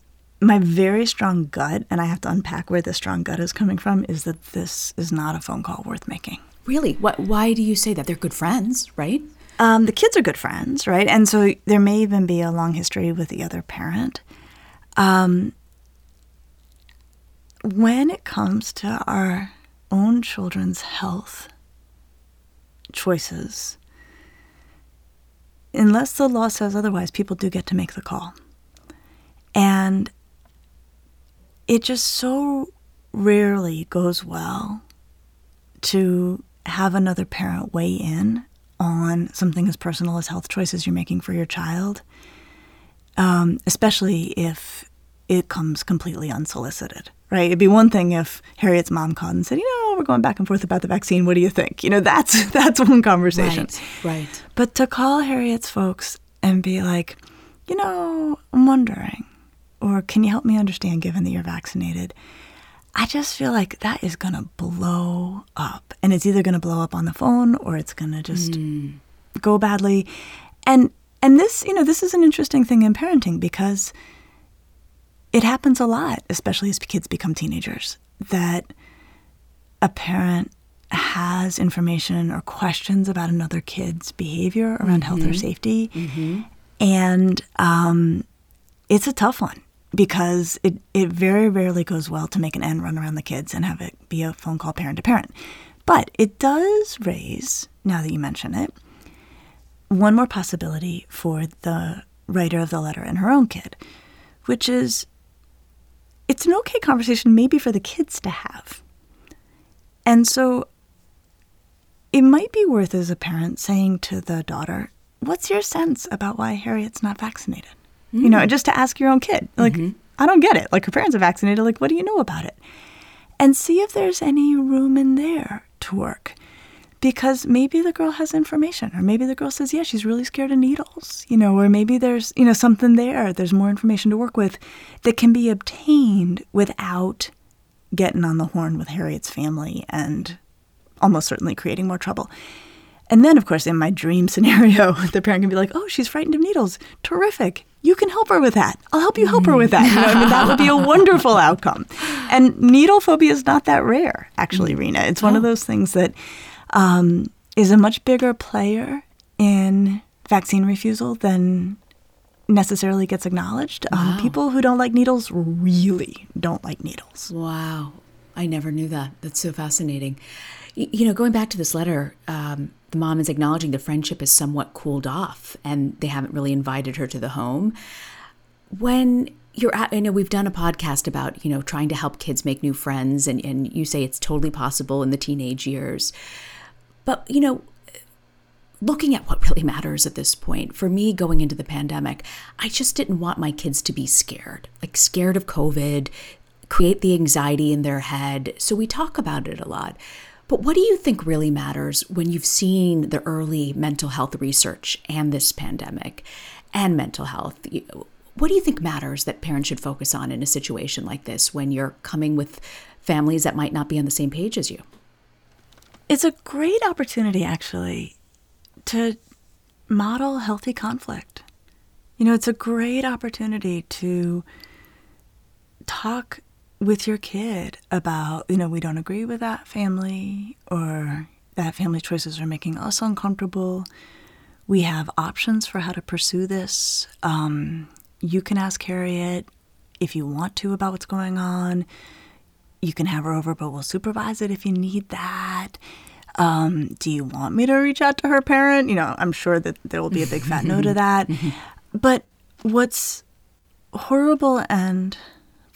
my 0.42 0.58
very 0.58 1.06
strong 1.06 1.46
gut, 1.46 1.84
and 1.88 2.00
I 2.00 2.06
have 2.06 2.20
to 2.22 2.30
unpack 2.30 2.68
where 2.68 2.82
this 2.82 2.96
strong 2.96 3.22
gut 3.22 3.40
is 3.40 3.52
coming 3.52 3.78
from, 3.78 4.04
is 4.08 4.24
that 4.24 4.42
this 4.52 4.92
is 4.96 5.12
not 5.12 5.36
a 5.36 5.40
phone 5.40 5.62
call 5.62 5.82
worth 5.86 6.08
making. 6.08 6.38
Really? 6.66 6.94
What, 6.94 7.18
why 7.18 7.52
do 7.54 7.62
you 7.62 7.76
say 7.76 7.94
that? 7.94 8.06
They're 8.06 8.16
good 8.16 8.34
friends, 8.34 8.90
right? 8.96 9.22
Um, 9.58 9.86
the 9.86 9.92
kids 9.92 10.16
are 10.16 10.22
good 10.22 10.36
friends, 10.36 10.86
right? 10.86 11.06
And 11.06 11.28
so 11.28 11.54
there 11.66 11.80
may 11.80 11.98
even 11.98 12.26
be 12.26 12.40
a 12.40 12.50
long 12.50 12.74
history 12.74 13.12
with 13.12 13.28
the 13.28 13.42
other 13.42 13.62
parent. 13.62 14.20
Um, 14.96 15.52
when 17.64 18.10
it 18.10 18.24
comes 18.24 18.72
to 18.74 19.02
our 19.06 19.52
own 19.90 20.22
children's 20.22 20.80
health 20.82 21.48
choices, 22.92 23.78
unless 25.72 26.12
the 26.12 26.28
law 26.28 26.48
says 26.48 26.74
otherwise, 26.74 27.10
people 27.10 27.36
do 27.36 27.48
get 27.48 27.66
to 27.66 27.76
make 27.76 27.92
the 27.92 28.02
call. 28.02 28.34
And 29.54 30.10
it 31.72 31.82
just 31.82 32.04
so 32.04 32.68
rarely 33.14 33.86
goes 33.88 34.22
well 34.22 34.82
to 35.80 36.44
have 36.66 36.94
another 36.94 37.24
parent 37.24 37.72
weigh 37.72 37.94
in 37.94 38.44
on 38.78 39.32
something 39.32 39.66
as 39.66 39.76
personal 39.76 40.18
as 40.18 40.26
health 40.26 40.48
choices 40.48 40.86
you're 40.86 40.92
making 40.92 41.22
for 41.22 41.32
your 41.32 41.46
child, 41.46 42.02
um, 43.16 43.58
especially 43.66 44.34
if 44.36 44.84
it 45.30 45.48
comes 45.48 45.82
completely 45.82 46.30
unsolicited, 46.30 47.10
right? 47.30 47.46
It'd 47.46 47.58
be 47.58 47.68
one 47.68 47.88
thing 47.88 48.12
if 48.12 48.42
Harriet's 48.58 48.90
mom 48.90 49.14
called 49.14 49.34
and 49.36 49.46
said, 49.46 49.56
"You 49.56 49.64
know, 49.64 49.96
we're 49.96 50.04
going 50.04 50.20
back 50.20 50.38
and 50.38 50.46
forth 50.46 50.62
about 50.62 50.82
the 50.82 50.88
vaccine. 50.88 51.24
What 51.24 51.34
do 51.34 51.40
you 51.40 51.48
think?" 51.48 51.82
You 51.82 51.88
know, 51.88 52.00
that's 52.12 52.50
that's 52.50 52.80
one 52.80 53.00
conversation. 53.00 53.66
Right. 54.04 54.12
Right. 54.12 54.42
But 54.56 54.74
to 54.74 54.86
call 54.86 55.20
Harriet's 55.20 55.70
folks 55.70 56.18
and 56.42 56.62
be 56.62 56.82
like, 56.82 57.16
"You 57.66 57.76
know, 57.76 58.38
I'm 58.52 58.66
wondering, 58.66 59.24
or 59.82 60.02
can 60.02 60.24
you 60.24 60.30
help 60.30 60.44
me 60.44 60.56
understand, 60.56 61.02
given 61.02 61.24
that 61.24 61.30
you're 61.30 61.42
vaccinated?" 61.42 62.14
I 62.94 63.06
just 63.06 63.36
feel 63.36 63.52
like 63.52 63.78
that 63.80 64.04
is 64.04 64.16
going 64.16 64.34
to 64.34 64.48
blow 64.56 65.44
up. 65.56 65.94
And 66.02 66.12
it's 66.12 66.26
either 66.26 66.42
going 66.42 66.54
to 66.54 66.60
blow 66.60 66.82
up 66.82 66.94
on 66.94 67.04
the 67.06 67.14
phone 67.14 67.54
or 67.56 67.76
it's 67.76 67.94
going 67.94 68.12
to 68.12 68.22
just 68.22 68.52
mm. 68.52 68.94
go 69.40 69.58
badly. 69.58 70.06
And 70.66 70.90
and 71.22 71.38
this, 71.38 71.64
you 71.64 71.72
know, 71.72 71.84
this 71.84 72.02
is 72.02 72.14
an 72.14 72.24
interesting 72.24 72.64
thing 72.64 72.82
in 72.82 72.92
parenting 72.92 73.38
because 73.38 73.92
it 75.32 75.44
happens 75.44 75.80
a 75.80 75.86
lot, 75.86 76.22
especially 76.28 76.68
as 76.68 76.78
kids 76.78 77.06
become 77.06 77.34
teenagers, 77.34 77.96
that 78.28 78.72
a 79.80 79.88
parent 79.88 80.50
has 80.90 81.58
information 81.58 82.30
or 82.30 82.42
questions 82.42 83.08
about 83.08 83.30
another 83.30 83.60
kid's 83.60 84.12
behavior 84.12 84.74
around 84.80 85.02
mm-hmm. 85.02 85.02
health 85.02 85.20
or 85.20 85.26
mm-hmm. 85.26 85.32
safety. 85.34 85.88
Mm-hmm. 85.94 86.40
And 86.80 87.40
um, 87.56 88.24
it's 88.88 89.06
a 89.06 89.12
tough 89.12 89.40
one 89.40 89.62
because 89.94 90.58
it, 90.62 90.78
it 90.94 91.08
very 91.10 91.48
rarely 91.48 91.84
goes 91.84 92.08
well 92.08 92.26
to 92.28 92.40
make 92.40 92.56
an 92.56 92.62
end 92.62 92.82
run 92.82 92.98
around 92.98 93.14
the 93.14 93.22
kids 93.22 93.54
and 93.54 93.64
have 93.64 93.80
it 93.80 93.96
be 94.08 94.22
a 94.22 94.32
phone 94.32 94.58
call 94.58 94.72
parent 94.72 94.96
to 94.96 95.02
parent. 95.02 95.30
But 95.84 96.10
it 96.18 96.38
does 96.38 96.98
raise, 97.00 97.68
now 97.84 98.02
that 98.02 98.12
you 98.12 98.18
mention 98.18 98.54
it, 98.54 98.72
one 99.88 100.14
more 100.14 100.26
possibility 100.26 101.06
for 101.08 101.44
the 101.62 102.02
writer 102.26 102.58
of 102.58 102.70
the 102.70 102.80
letter 102.80 103.02
and 103.02 103.18
her 103.18 103.30
own 103.30 103.46
kid, 103.46 103.76
which 104.46 104.68
is 104.68 105.06
it's 106.28 106.46
an 106.46 106.54
okay 106.54 106.78
conversation 106.78 107.34
maybe 107.34 107.58
for 107.58 107.72
the 107.72 107.80
kids 107.80 108.20
to 108.20 108.30
have. 108.30 108.82
And 110.06 110.26
so 110.26 110.68
it 112.12 112.22
might 112.22 112.52
be 112.52 112.64
worth 112.64 112.94
as 112.94 113.10
a 113.10 113.16
parent 113.16 113.58
saying 113.58 113.98
to 114.00 114.20
the 114.20 114.42
daughter, 114.42 114.90
What's 115.20 115.50
your 115.50 115.62
sense 115.62 116.08
about 116.10 116.38
why 116.38 116.54
Harriet's 116.54 117.02
not 117.02 117.20
vaccinated? 117.20 117.70
Mm. 118.14 118.22
You 118.22 118.30
know, 118.30 118.46
just 118.46 118.64
to 118.66 118.76
ask 118.78 119.00
your 119.00 119.10
own 119.10 119.20
kid, 119.20 119.48
like, 119.56 119.74
mm-hmm. 119.74 119.98
I 120.18 120.26
don't 120.26 120.40
get 120.40 120.56
it. 120.56 120.68
Like, 120.72 120.84
her 120.84 120.92
parents 120.92 121.14
are 121.16 121.18
vaccinated. 121.20 121.64
Like, 121.64 121.78
what 121.80 121.88
do 121.88 121.94
you 121.94 122.04
know 122.04 122.18
about 122.18 122.44
it? 122.44 122.56
And 123.40 123.56
see 123.56 123.80
if 123.80 123.92
there's 123.92 124.22
any 124.22 124.54
room 124.56 124.96
in 124.96 125.14
there 125.16 125.64
to 125.80 125.96
work. 125.96 126.34
because 127.02 127.46
maybe 127.46 127.82
the 127.82 127.92
girl 127.92 128.12
has 128.12 128.32
information 128.32 128.90
or 128.94 129.02
maybe 129.02 129.26
the 129.26 129.34
girl 129.34 129.50
says 129.50 129.74
yeah 129.74 129.82
she's 129.82 130.06
really 130.06 130.24
scared 130.24 130.50
of 130.52 130.58
needles 130.58 131.26
you 131.28 131.36
know 131.36 131.58
or 131.58 131.68
maybe 131.68 131.98
there's 131.98 132.32
you 132.36 132.44
know 132.44 132.52
something 132.54 132.94
there 132.96 133.32
there's 133.32 133.52
more 133.52 133.68
information 133.68 134.10
to 134.10 134.16
work 134.16 134.36
with 134.36 134.56
that 135.02 135.16
can 135.18 135.32
be 135.32 135.50
obtained 135.50 136.42
without 136.52 137.30
getting 137.94 138.24
on 138.24 138.38
the 138.38 138.46
horn 138.46 138.78
with 138.78 138.88
harriet's 138.88 139.28
family 139.28 139.84
and 139.90 140.38
almost 141.02 141.26
certainly 141.28 141.54
creating 141.54 141.86
more 141.86 141.98
trouble 141.98 142.30
and 143.10 143.24
then 143.24 143.36
of 143.36 143.44
course 143.44 143.66
in 143.66 143.76
my 143.76 143.90
dream 143.90 144.28
scenario 144.34 144.92
the 145.12 145.20
parent 145.20 145.42
can 145.42 145.50
be 145.50 145.56
like 145.56 145.72
oh 145.74 145.88
she's 145.88 146.08
frightened 146.08 146.34
of 146.36 146.40
needles 146.40 146.78
terrific 147.02 147.66
you 147.82 147.94
can 147.94 148.08
help 148.08 148.28
her 148.28 148.40
with 148.40 148.54
that. 148.54 148.78
I'll 148.92 149.00
help 149.00 149.18
you 149.18 149.26
help 149.26 149.46
her 149.46 149.56
with 149.56 149.72
that. 149.72 149.86
You 149.88 149.94
know, 149.94 150.06
I 150.06 150.14
mean, 150.20 150.28
that 150.30 150.46
would 150.46 150.58
be 150.58 150.68
a 150.68 150.76
wonderful 150.92 151.36
outcome. 151.36 151.86
And 152.30 152.58
needle 152.60 153.00
phobia 153.00 153.32
is 153.32 153.44
not 153.44 153.64
that 153.64 153.84
rare, 153.84 154.30
actually, 154.38 154.74
Reena. 154.74 155.08
It's 155.08 155.22
one 155.22 155.36
of 155.36 155.42
those 155.42 155.64
things 155.64 155.92
that 155.92 156.14
um, 156.70 157.30
is 157.56 157.70
a 157.70 157.76
much 157.76 158.04
bigger 158.04 158.32
player 158.34 159.02
in 159.38 160.00
vaccine 160.28 160.64
refusal 160.64 161.16
than 161.16 161.76
necessarily 162.48 163.06
gets 163.06 163.26
acknowledged. 163.26 163.86
Um, 163.92 163.98
wow. 163.98 164.14
Um, 164.14 164.22
people 164.22 164.50
who 164.50 164.60
don't 164.60 164.78
like 164.78 164.92
needles 164.92 165.30
really 165.30 166.26
don't 166.38 166.62
like 166.64 166.84
needles. 166.84 167.30
Wow. 167.34 167.94
I 168.34 168.46
never 168.46 168.70
knew 168.70 168.88
that. 168.88 169.12
That's 169.20 169.40
so 169.40 169.52
fascinating. 169.52 170.18
You 170.74 171.06
know, 171.06 171.12
going 171.12 171.32
back 171.32 171.50
to 171.50 171.58
this 171.58 171.74
letter, 171.74 172.14
um, 172.26 172.72
the 172.92 172.98
mom 172.98 173.20
is 173.20 173.28
acknowledging 173.28 173.72
the 173.72 173.78
friendship 173.78 174.20
has 174.20 174.30
somewhat 174.30 174.74
cooled 174.74 175.06
off 175.06 175.56
and 175.64 175.98
they 176.00 176.06
haven't 176.06 176.32
really 176.32 176.52
invited 176.52 176.96
her 176.96 177.06
to 177.06 177.18
the 177.18 177.30
home. 177.30 177.74
When 178.78 179.28
you're 179.54 179.74
at, 179.74 179.92
I 179.92 180.00
know 180.00 180.12
we've 180.12 180.30
done 180.30 180.46
a 180.46 180.50
podcast 180.50 181.06
about, 181.06 181.44
you 181.44 181.50
know, 181.50 181.60
trying 181.60 181.90
to 181.90 181.94
help 181.94 182.18
kids 182.18 182.44
make 182.44 182.62
new 182.62 182.72
friends, 182.72 183.28
and, 183.28 183.44
and 183.44 183.70
you 183.70 183.84
say 183.84 184.02
it's 184.02 184.18
totally 184.18 184.50
possible 184.50 185.02
in 185.02 185.10
the 185.10 185.18
teenage 185.18 185.66
years. 185.66 186.12
But, 187.04 187.30
you 187.30 187.40
know, 187.40 187.62
looking 188.80 189.14
at 189.14 189.28
what 189.28 189.46
really 189.48 189.62
matters 189.62 190.06
at 190.06 190.14
this 190.14 190.34
point, 190.34 190.74
for 190.74 190.88
me 190.88 191.12
going 191.12 191.42
into 191.42 191.54
the 191.54 191.64
pandemic, 191.64 192.24
I 192.58 192.68
just 192.68 192.96
didn't 192.96 193.20
want 193.20 193.38
my 193.38 193.52
kids 193.52 193.82
to 193.82 193.92
be 193.92 194.06
scared, 194.06 194.68
like 194.80 194.96
scared 194.96 195.36
of 195.36 195.46
COVID, 195.46 196.08
create 196.70 197.02
the 197.02 197.12
anxiety 197.12 197.72
in 197.72 197.82
their 197.82 198.00
head. 198.00 198.54
So 198.56 198.74
we 198.74 198.86
talk 198.86 199.18
about 199.18 199.48
it 199.48 199.60
a 199.60 199.68
lot. 199.68 199.98
But 200.52 200.60
what 200.60 200.74
do 200.74 200.82
you 200.82 200.98
think 200.98 201.24
really 201.24 201.50
matters 201.50 202.02
when 202.10 202.30
you've 202.30 202.44
seen 202.44 203.08
the 203.08 203.20
early 203.20 203.72
mental 203.72 204.10
health 204.10 204.34
research 204.34 205.00
and 205.08 205.32
this 205.32 205.50
pandemic 205.50 206.26
and 206.74 206.94
mental 206.94 207.24
health? 207.24 207.66
What 208.34 208.48
do 208.48 208.54
you 208.54 208.60
think 208.60 208.82
matters 208.82 209.24
that 209.24 209.40
parents 209.40 209.70
should 209.70 209.80
focus 209.80 210.14
on 210.14 210.30
in 210.30 210.42
a 210.42 210.46
situation 210.46 211.06
like 211.06 211.24
this 211.24 211.54
when 211.54 211.72
you're 211.72 211.94
coming 212.02 212.36
with 212.36 212.60
families 213.00 213.44
that 213.44 213.56
might 213.56 213.72
not 213.72 213.88
be 213.88 213.98
on 213.98 214.04
the 214.04 214.10
same 214.10 214.28
page 214.28 214.58
as 214.58 214.70
you? 214.70 214.82
It's 216.10 216.22
a 216.22 216.32
great 216.44 216.82
opportunity, 216.86 217.44
actually, 217.44 218.16
to 218.84 219.16
model 219.88 220.40
healthy 220.40 220.74
conflict. 220.74 221.44
You 222.18 222.26
know, 222.26 222.34
it's 222.34 222.46
a 222.46 222.52
great 222.52 223.06
opportunity 223.06 223.86
to 223.88 224.44
talk 225.86 226.40
with 226.82 227.06
your 227.06 227.16
kid 227.16 227.78
about, 227.92 228.44
you 228.48 228.56
know, 228.56 228.68
we 228.68 228.80
don't 228.80 228.98
agree 228.98 229.24
with 229.24 229.38
that 229.38 229.68
family 229.68 230.56
or 230.68 231.28
that 231.54 231.76
family 231.76 232.00
choices 232.00 232.40
are 232.40 232.46
making 232.46 232.76
us 232.76 233.00
uncomfortable. 233.00 233.84
We 234.66 234.82
have 234.82 235.08
options 235.16 235.64
for 235.66 235.78
how 235.78 235.92
to 235.92 236.02
pursue 236.02 236.48
this. 236.48 237.06
Um, 237.22 237.88
you 238.20 238.42
can 238.42 238.58
ask 238.58 238.82
Harriet 238.82 239.46
if 240.00 240.16
you 240.16 240.26
want 240.26 240.56
to 240.56 240.72
about 240.72 240.90
what's 240.92 241.06
going 241.06 241.38
on. 241.38 241.86
You 242.80 242.92
can 242.92 243.06
have 243.06 243.22
her 243.24 243.32
over, 243.32 243.54
but 243.54 243.70
we'll 243.70 243.82
supervise 243.82 244.42
it 244.42 244.50
if 244.50 244.66
you 244.66 244.72
need 244.72 245.08
that. 245.10 245.78
Um, 246.36 246.88
do 246.98 247.12
you 247.12 247.22
want 247.22 247.54
me 247.54 247.64
to 247.66 247.74
reach 247.74 248.02
out 248.02 248.18
to 248.18 248.28
her 248.28 248.42
parent? 248.42 248.88
You 248.88 248.96
know, 248.96 249.14
I'm 249.18 249.30
sure 249.30 249.60
that 249.60 249.78
there 249.84 250.02
will 250.02 250.10
be 250.10 250.24
a 250.24 250.26
big 250.26 250.42
fat 250.42 250.64
no 250.64 250.82
to 250.82 250.94
that. 250.94 251.30
But 251.94 252.24
what's 252.62 253.22
horrible 253.92 254.64
and 254.68 255.16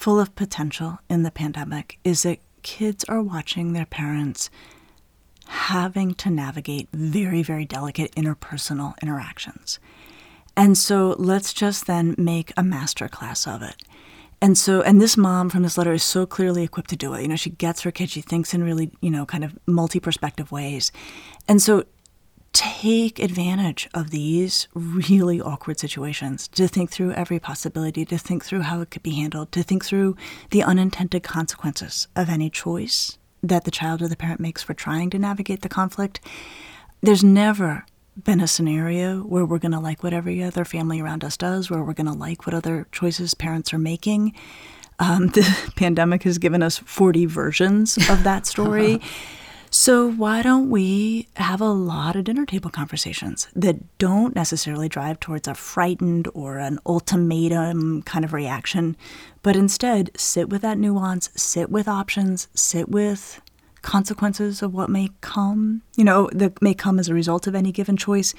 full 0.07 0.21
of 0.21 0.37
potential 0.37 1.01
in 1.11 1.25
the 1.25 1.33
pandemic 1.33 1.99
is 2.05 2.23
that 2.23 2.39
kids 2.63 3.03
are 3.09 3.21
watching 3.21 3.73
their 3.73 3.85
parents 3.85 4.49
having 5.49 6.15
to 6.15 6.31
navigate 6.31 6.89
very, 6.93 7.43
very 7.43 7.65
delicate 7.65 8.15
interpersonal 8.15 8.95
interactions. 9.03 9.81
And 10.57 10.79
so 10.79 11.17
let's 11.19 11.53
just 11.53 11.89
then 11.89 12.15
make 12.17 12.53
a 12.57 12.63
master 12.63 13.09
class 13.09 13.49
of 13.49 13.63
it. 13.63 13.75
And 14.41 14.57
so, 14.57 14.81
and 14.81 15.01
this 15.01 15.17
mom 15.17 15.51
from 15.51 15.65
this 15.65 15.77
letter 15.77 15.95
is 15.95 16.05
so 16.05 16.25
clearly 16.25 16.63
equipped 16.63 16.91
to 16.91 16.97
do 16.97 17.13
it. 17.15 17.23
You 17.23 17.29
know, 17.29 17.35
she 17.35 17.51
gets 17.51 17.81
her 17.81 17.91
kid, 17.91 18.09
she 18.09 18.21
thinks 18.21 18.55
in 18.55 18.63
really, 18.63 18.93
you 19.01 19.11
know, 19.11 19.27
kind 19.27 19.43
of 19.43 19.59
multi 19.67 19.99
perspective 19.99 20.53
ways. 20.53 20.93
And 21.49 21.61
so 21.61 21.85
take 22.57 23.19
advantage 23.19 23.87
of 23.93 24.09
these 24.09 24.67
really 24.73 25.43
awkward 25.43 25.79
situations 25.79 26.49
to 26.49 26.67
think 26.67 26.91
through 26.91 27.13
every 27.13 27.39
possibility, 27.39 28.03
to 28.07 28.17
think 28.17 28.43
through 28.43 28.63
how 28.63 28.81
it 28.81 28.91
could 28.91 29.03
be 29.03 29.11
handled, 29.11 29.53
to 29.53 29.63
think 29.63 29.85
through 29.85 30.17
the 30.49 30.63
unintended 30.63 31.23
consequences 31.23 32.09
of 32.17 32.31
any 32.31 32.49
choice 32.49 33.19
that 33.43 33.65
the 33.65 33.71
child 33.71 34.01
or 34.01 34.09
the 34.09 34.17
parent 34.17 34.41
makes 34.41 34.63
for 34.63 34.73
trying 34.73 35.11
to 35.11 35.19
navigate 35.19 35.61
the 35.61 35.69
conflict. 35.69 36.19
There's 37.03 37.23
never 37.23 37.85
been 38.25 38.41
a 38.41 38.49
scenario 38.49 39.19
where 39.21 39.45
we're 39.45 39.59
going 39.59 39.73
to 39.73 39.79
like 39.79 40.03
what 40.03 40.15
every 40.15 40.43
other 40.43 40.65
family 40.65 40.99
around 40.99 41.25
us 41.25 41.37
does, 41.37 41.69
where 41.69 41.85
we're 41.85 41.93
going 41.93 42.07
to 42.07 42.15
like 42.15 42.47
what 42.47 42.55
other 42.55 42.87
choices 42.91 43.35
parents 43.35 43.75
are 43.75 43.79
making. 43.79 44.35
Um, 44.99 45.27
the 45.35 45.73
pandemic 45.77 46.23
has 46.23 46.39
given 46.39 46.63
us 46.63 46.79
40 46.79 47.27
versions 47.27 47.99
of 48.09 48.25
that 48.25 48.47
story. 48.47 49.03
So, 49.79 50.11
why 50.11 50.41
don't 50.41 50.71
we 50.71 51.29
have 51.37 51.61
a 51.61 51.69
lot 51.69 52.17
of 52.17 52.25
dinner 52.25 52.47
table 52.47 52.71
conversations 52.71 53.47
that 53.55 53.99
don't 53.99 54.35
necessarily 54.35 54.89
drive 54.89 55.21
towards 55.21 55.47
a 55.47 55.55
frightened 55.55 56.29
or 56.33 56.57
an 56.57 56.79
ultimatum 56.87 58.01
kind 58.03 58.25
of 58.25 58.33
reaction, 58.33 58.97
but 59.43 59.55
instead 59.55 60.19
sit 60.19 60.49
with 60.49 60.63
that 60.63 60.79
nuance, 60.79 61.29
sit 61.37 61.69
with 61.69 61.89
options, 61.89 62.49
sit 62.55 62.89
with 62.89 63.43
consequences 63.83 64.63
of 64.63 64.73
what 64.73 64.89
may 64.89 65.11
come, 65.21 65.83
you 65.95 66.05
know, 66.05 66.31
that 66.33 66.63
may 66.63 66.73
come 66.73 66.99
as 66.99 67.11
a 67.11 67.15
result 67.15 67.47
of 67.47 67.55
any 67.55 67.71
given 67.71 67.99
choice. 67.99 68.33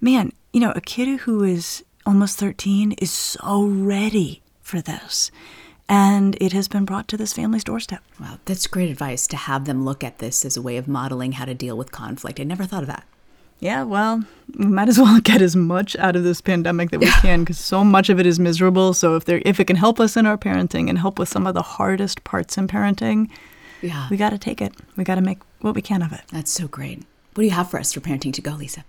Man, 0.00 0.32
you 0.52 0.58
know, 0.58 0.72
a 0.74 0.80
kid 0.80 1.20
who 1.20 1.44
is 1.44 1.84
almost 2.04 2.36
13 2.40 2.92
is 2.98 3.12
so 3.12 3.64
ready 3.64 4.42
for 4.60 4.82
this 4.82 5.30
and 5.88 6.36
it 6.40 6.52
has 6.52 6.68
been 6.68 6.84
brought 6.84 7.08
to 7.08 7.16
this 7.16 7.32
family's 7.32 7.64
doorstep. 7.64 8.02
Wow, 8.20 8.38
that's 8.44 8.66
great 8.66 8.90
advice 8.90 9.26
to 9.28 9.36
have 9.36 9.66
them 9.66 9.84
look 9.84 10.02
at 10.02 10.18
this 10.18 10.44
as 10.44 10.56
a 10.56 10.62
way 10.62 10.76
of 10.76 10.88
modeling 10.88 11.32
how 11.32 11.44
to 11.44 11.54
deal 11.54 11.76
with 11.76 11.92
conflict. 11.92 12.40
I 12.40 12.44
never 12.44 12.64
thought 12.64 12.82
of 12.82 12.88
that. 12.88 13.04
Yeah, 13.60 13.82
well, 13.84 14.24
we 14.58 14.66
might 14.66 14.88
as 14.88 14.98
well 14.98 15.20
get 15.24 15.40
as 15.40 15.54
much 15.54 15.96
out 15.96 16.16
of 16.16 16.24
this 16.24 16.40
pandemic 16.40 16.90
that 16.90 17.00
we 17.00 17.06
can 17.06 17.40
because 17.40 17.58
so 17.58 17.84
much 17.84 18.08
of 18.08 18.18
it 18.18 18.26
is 18.26 18.38
miserable. 18.40 18.94
So 18.94 19.16
if 19.16 19.24
there, 19.24 19.42
if 19.44 19.60
it 19.60 19.66
can 19.66 19.76
help 19.76 20.00
us 20.00 20.16
in 20.16 20.26
our 20.26 20.36
parenting 20.36 20.88
and 20.88 20.98
help 20.98 21.18
with 21.18 21.28
some 21.28 21.46
of 21.46 21.54
the 21.54 21.62
hardest 21.62 22.24
parts 22.24 22.58
in 22.58 22.66
parenting, 22.66 23.28
yeah, 23.82 24.08
we 24.10 24.16
got 24.16 24.30
to 24.30 24.38
take 24.38 24.60
it. 24.60 24.74
We 24.96 25.04
got 25.04 25.16
to 25.16 25.20
make 25.20 25.38
what 25.60 25.74
we 25.74 25.82
can 25.82 26.02
of 26.02 26.12
it. 26.12 26.22
That's 26.32 26.50
so 26.50 26.66
great. 26.66 26.98
What 27.34 27.42
do 27.42 27.44
you 27.44 27.50
have 27.50 27.70
for 27.70 27.78
us 27.78 27.92
for 27.92 28.00
parenting 28.00 28.32
to 28.34 28.42
go, 28.42 28.52
Lisa? 28.52 28.84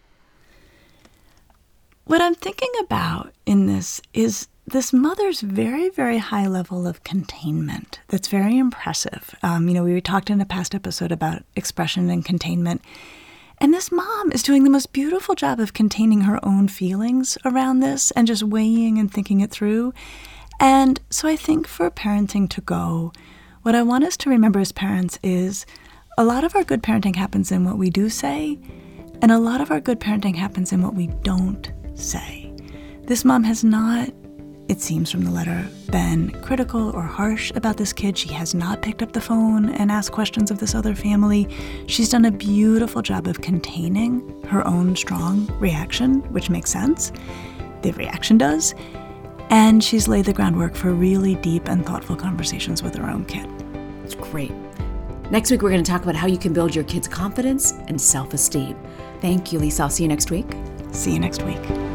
What 2.06 2.22
I'm 2.22 2.36
thinking 2.36 2.70
about 2.82 3.34
in 3.46 3.66
this 3.66 4.00
is 4.14 4.48
this 4.68 4.92
mother's 4.92 5.42
very, 5.42 5.90
very 5.90 6.18
high 6.18 6.48
level 6.48 6.88
of 6.88 7.04
containment 7.04 8.00
that's 8.08 8.28
very 8.28 8.58
impressive. 8.58 9.36
Um, 9.44 9.68
you 9.68 9.76
know, 9.76 9.84
we 9.84 10.02
talked 10.02 10.30
in 10.30 10.42
a 10.42 10.46
past 10.46 10.74
episode 10.74 11.12
about 11.12 11.44
expression 11.56 12.10
and 12.10 12.26
containment. 12.26 12.82
And 13.60 13.74
this 13.74 13.92
mom 13.92 14.32
is 14.32 14.44
doing 14.44 14.64
the 14.64 14.70
most 14.70 14.92
beautiful 14.92 15.36
job 15.36 15.60
of 15.60 15.74
containing 15.74 16.22
her 16.22 16.44
own 16.44 16.68
feelings 16.68 17.38
around 17.46 17.80
this 17.80 18.12
and 18.12 18.28
just 18.28 18.44
weighing 18.44 18.98
and 18.98 19.12
thinking 19.12 19.40
it 19.40 19.52
through. 19.52 19.94
And 20.60 21.00
so 21.10 21.28
I 21.28 21.36
think 21.36 21.68
for 21.68 21.90
parenting 21.92 22.50
to 22.50 22.62
go, 22.62 23.14
what 23.62 23.76
I 23.76 23.84
want 23.84 24.04
us 24.04 24.18
to 24.18 24.30
remember 24.30 24.60
as 24.60 24.72
parents 24.72 25.20
is 25.22 25.66
a 26.18 26.24
lot 26.24 26.44
of 26.44 26.56
our 26.56 26.64
good 26.64 26.82
parenting 26.82 27.16
happens 27.16 27.52
in 27.52 27.66
what 27.66 27.78
we 27.78 27.90
do 27.90 28.10
say, 28.10 28.58
and 29.22 29.32
a 29.32 29.40
lot 29.40 29.62
of 29.62 29.70
our 29.70 29.80
good 29.80 30.00
parenting 30.00 30.36
happens 30.36 30.72
in 30.72 30.82
what 30.82 30.96
we 30.96 31.08
don't 31.24 31.72
say. 31.94 32.54
This 33.04 33.24
mom 33.24 33.44
has 33.44 33.64
not 33.64 34.10
it 34.68 34.82
seems 34.82 35.12
from 35.12 35.24
the 35.24 35.32
letter, 35.32 35.68
been 35.92 36.32
critical 36.42 36.90
or 36.92 37.04
harsh 37.04 37.52
about 37.56 37.78
this 37.78 37.94
kid. 37.94 38.18
She 38.18 38.34
has 38.34 38.56
not 38.56 38.82
picked 38.82 39.02
up 39.02 39.12
the 39.12 39.22
phone 39.22 39.70
and 39.70 39.92
asked 39.92 40.12
questions 40.12 40.50
of 40.50 40.58
this 40.58 40.74
other 40.74 40.96
family. 40.96 41.48
She's 41.88 42.10
done 42.10 42.26
a 42.26 42.32
beautiful 42.32 43.02
job 43.02 43.28
of 43.28 43.42
containing 43.42 44.44
her 44.46 44.66
own 44.68 44.96
strong 44.96 45.48
reaction, 45.60 46.22
which 46.34 46.50
makes 46.50 46.72
sense. 46.72 47.12
The 47.84 47.92
reaction 47.94 48.38
does. 48.38 48.74
And 49.52 49.84
she's 49.84 50.08
laid 50.08 50.26
the 50.26 50.34
groundwork 50.34 50.76
for 50.76 50.92
really 50.92 51.36
deep 51.36 51.70
and 51.70 51.86
thoughtful 51.86 52.16
conversations 52.16 52.82
with 52.82 52.96
her 52.96 53.08
own 53.08 53.26
kid. 53.26 53.48
It's 54.04 54.16
great. 54.16 54.52
Next 55.30 55.52
week, 55.52 55.62
we're 55.62 55.72
going 55.72 55.84
to 55.84 55.92
talk 55.92 56.04
about 56.04 56.16
how 56.16 56.28
you 56.28 56.38
can 56.38 56.54
build 56.54 56.74
your 56.74 56.84
kids' 56.84 57.08
confidence 57.08 57.74
and 57.88 58.00
self 58.00 58.34
esteem. 58.34 58.78
Thank 59.22 59.52
you, 59.52 59.60
Lisa. 59.60 59.84
I'll 59.84 59.90
see 59.90 60.04
you 60.04 60.10
next 60.10 60.32
week. 60.32 60.48
See 60.92 61.14
you 61.14 61.20
next 61.20 61.44
week. 61.44 61.95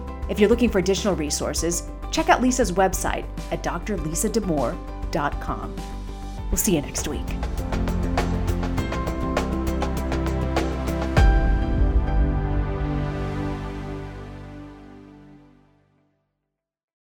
If 0.29 0.39
you're 0.39 0.49
looking 0.49 0.69
for 0.69 0.79
additional 0.79 1.15
resources, 1.15 1.89
check 2.11 2.29
out 2.29 2.41
Lisa's 2.41 2.71
website 2.71 3.25
at 3.51 3.63
drlisadamour.com. 3.63 5.75
We'll 6.49 6.57
see 6.57 6.75
you 6.75 6.81
next 6.81 7.07
week. 7.07 7.27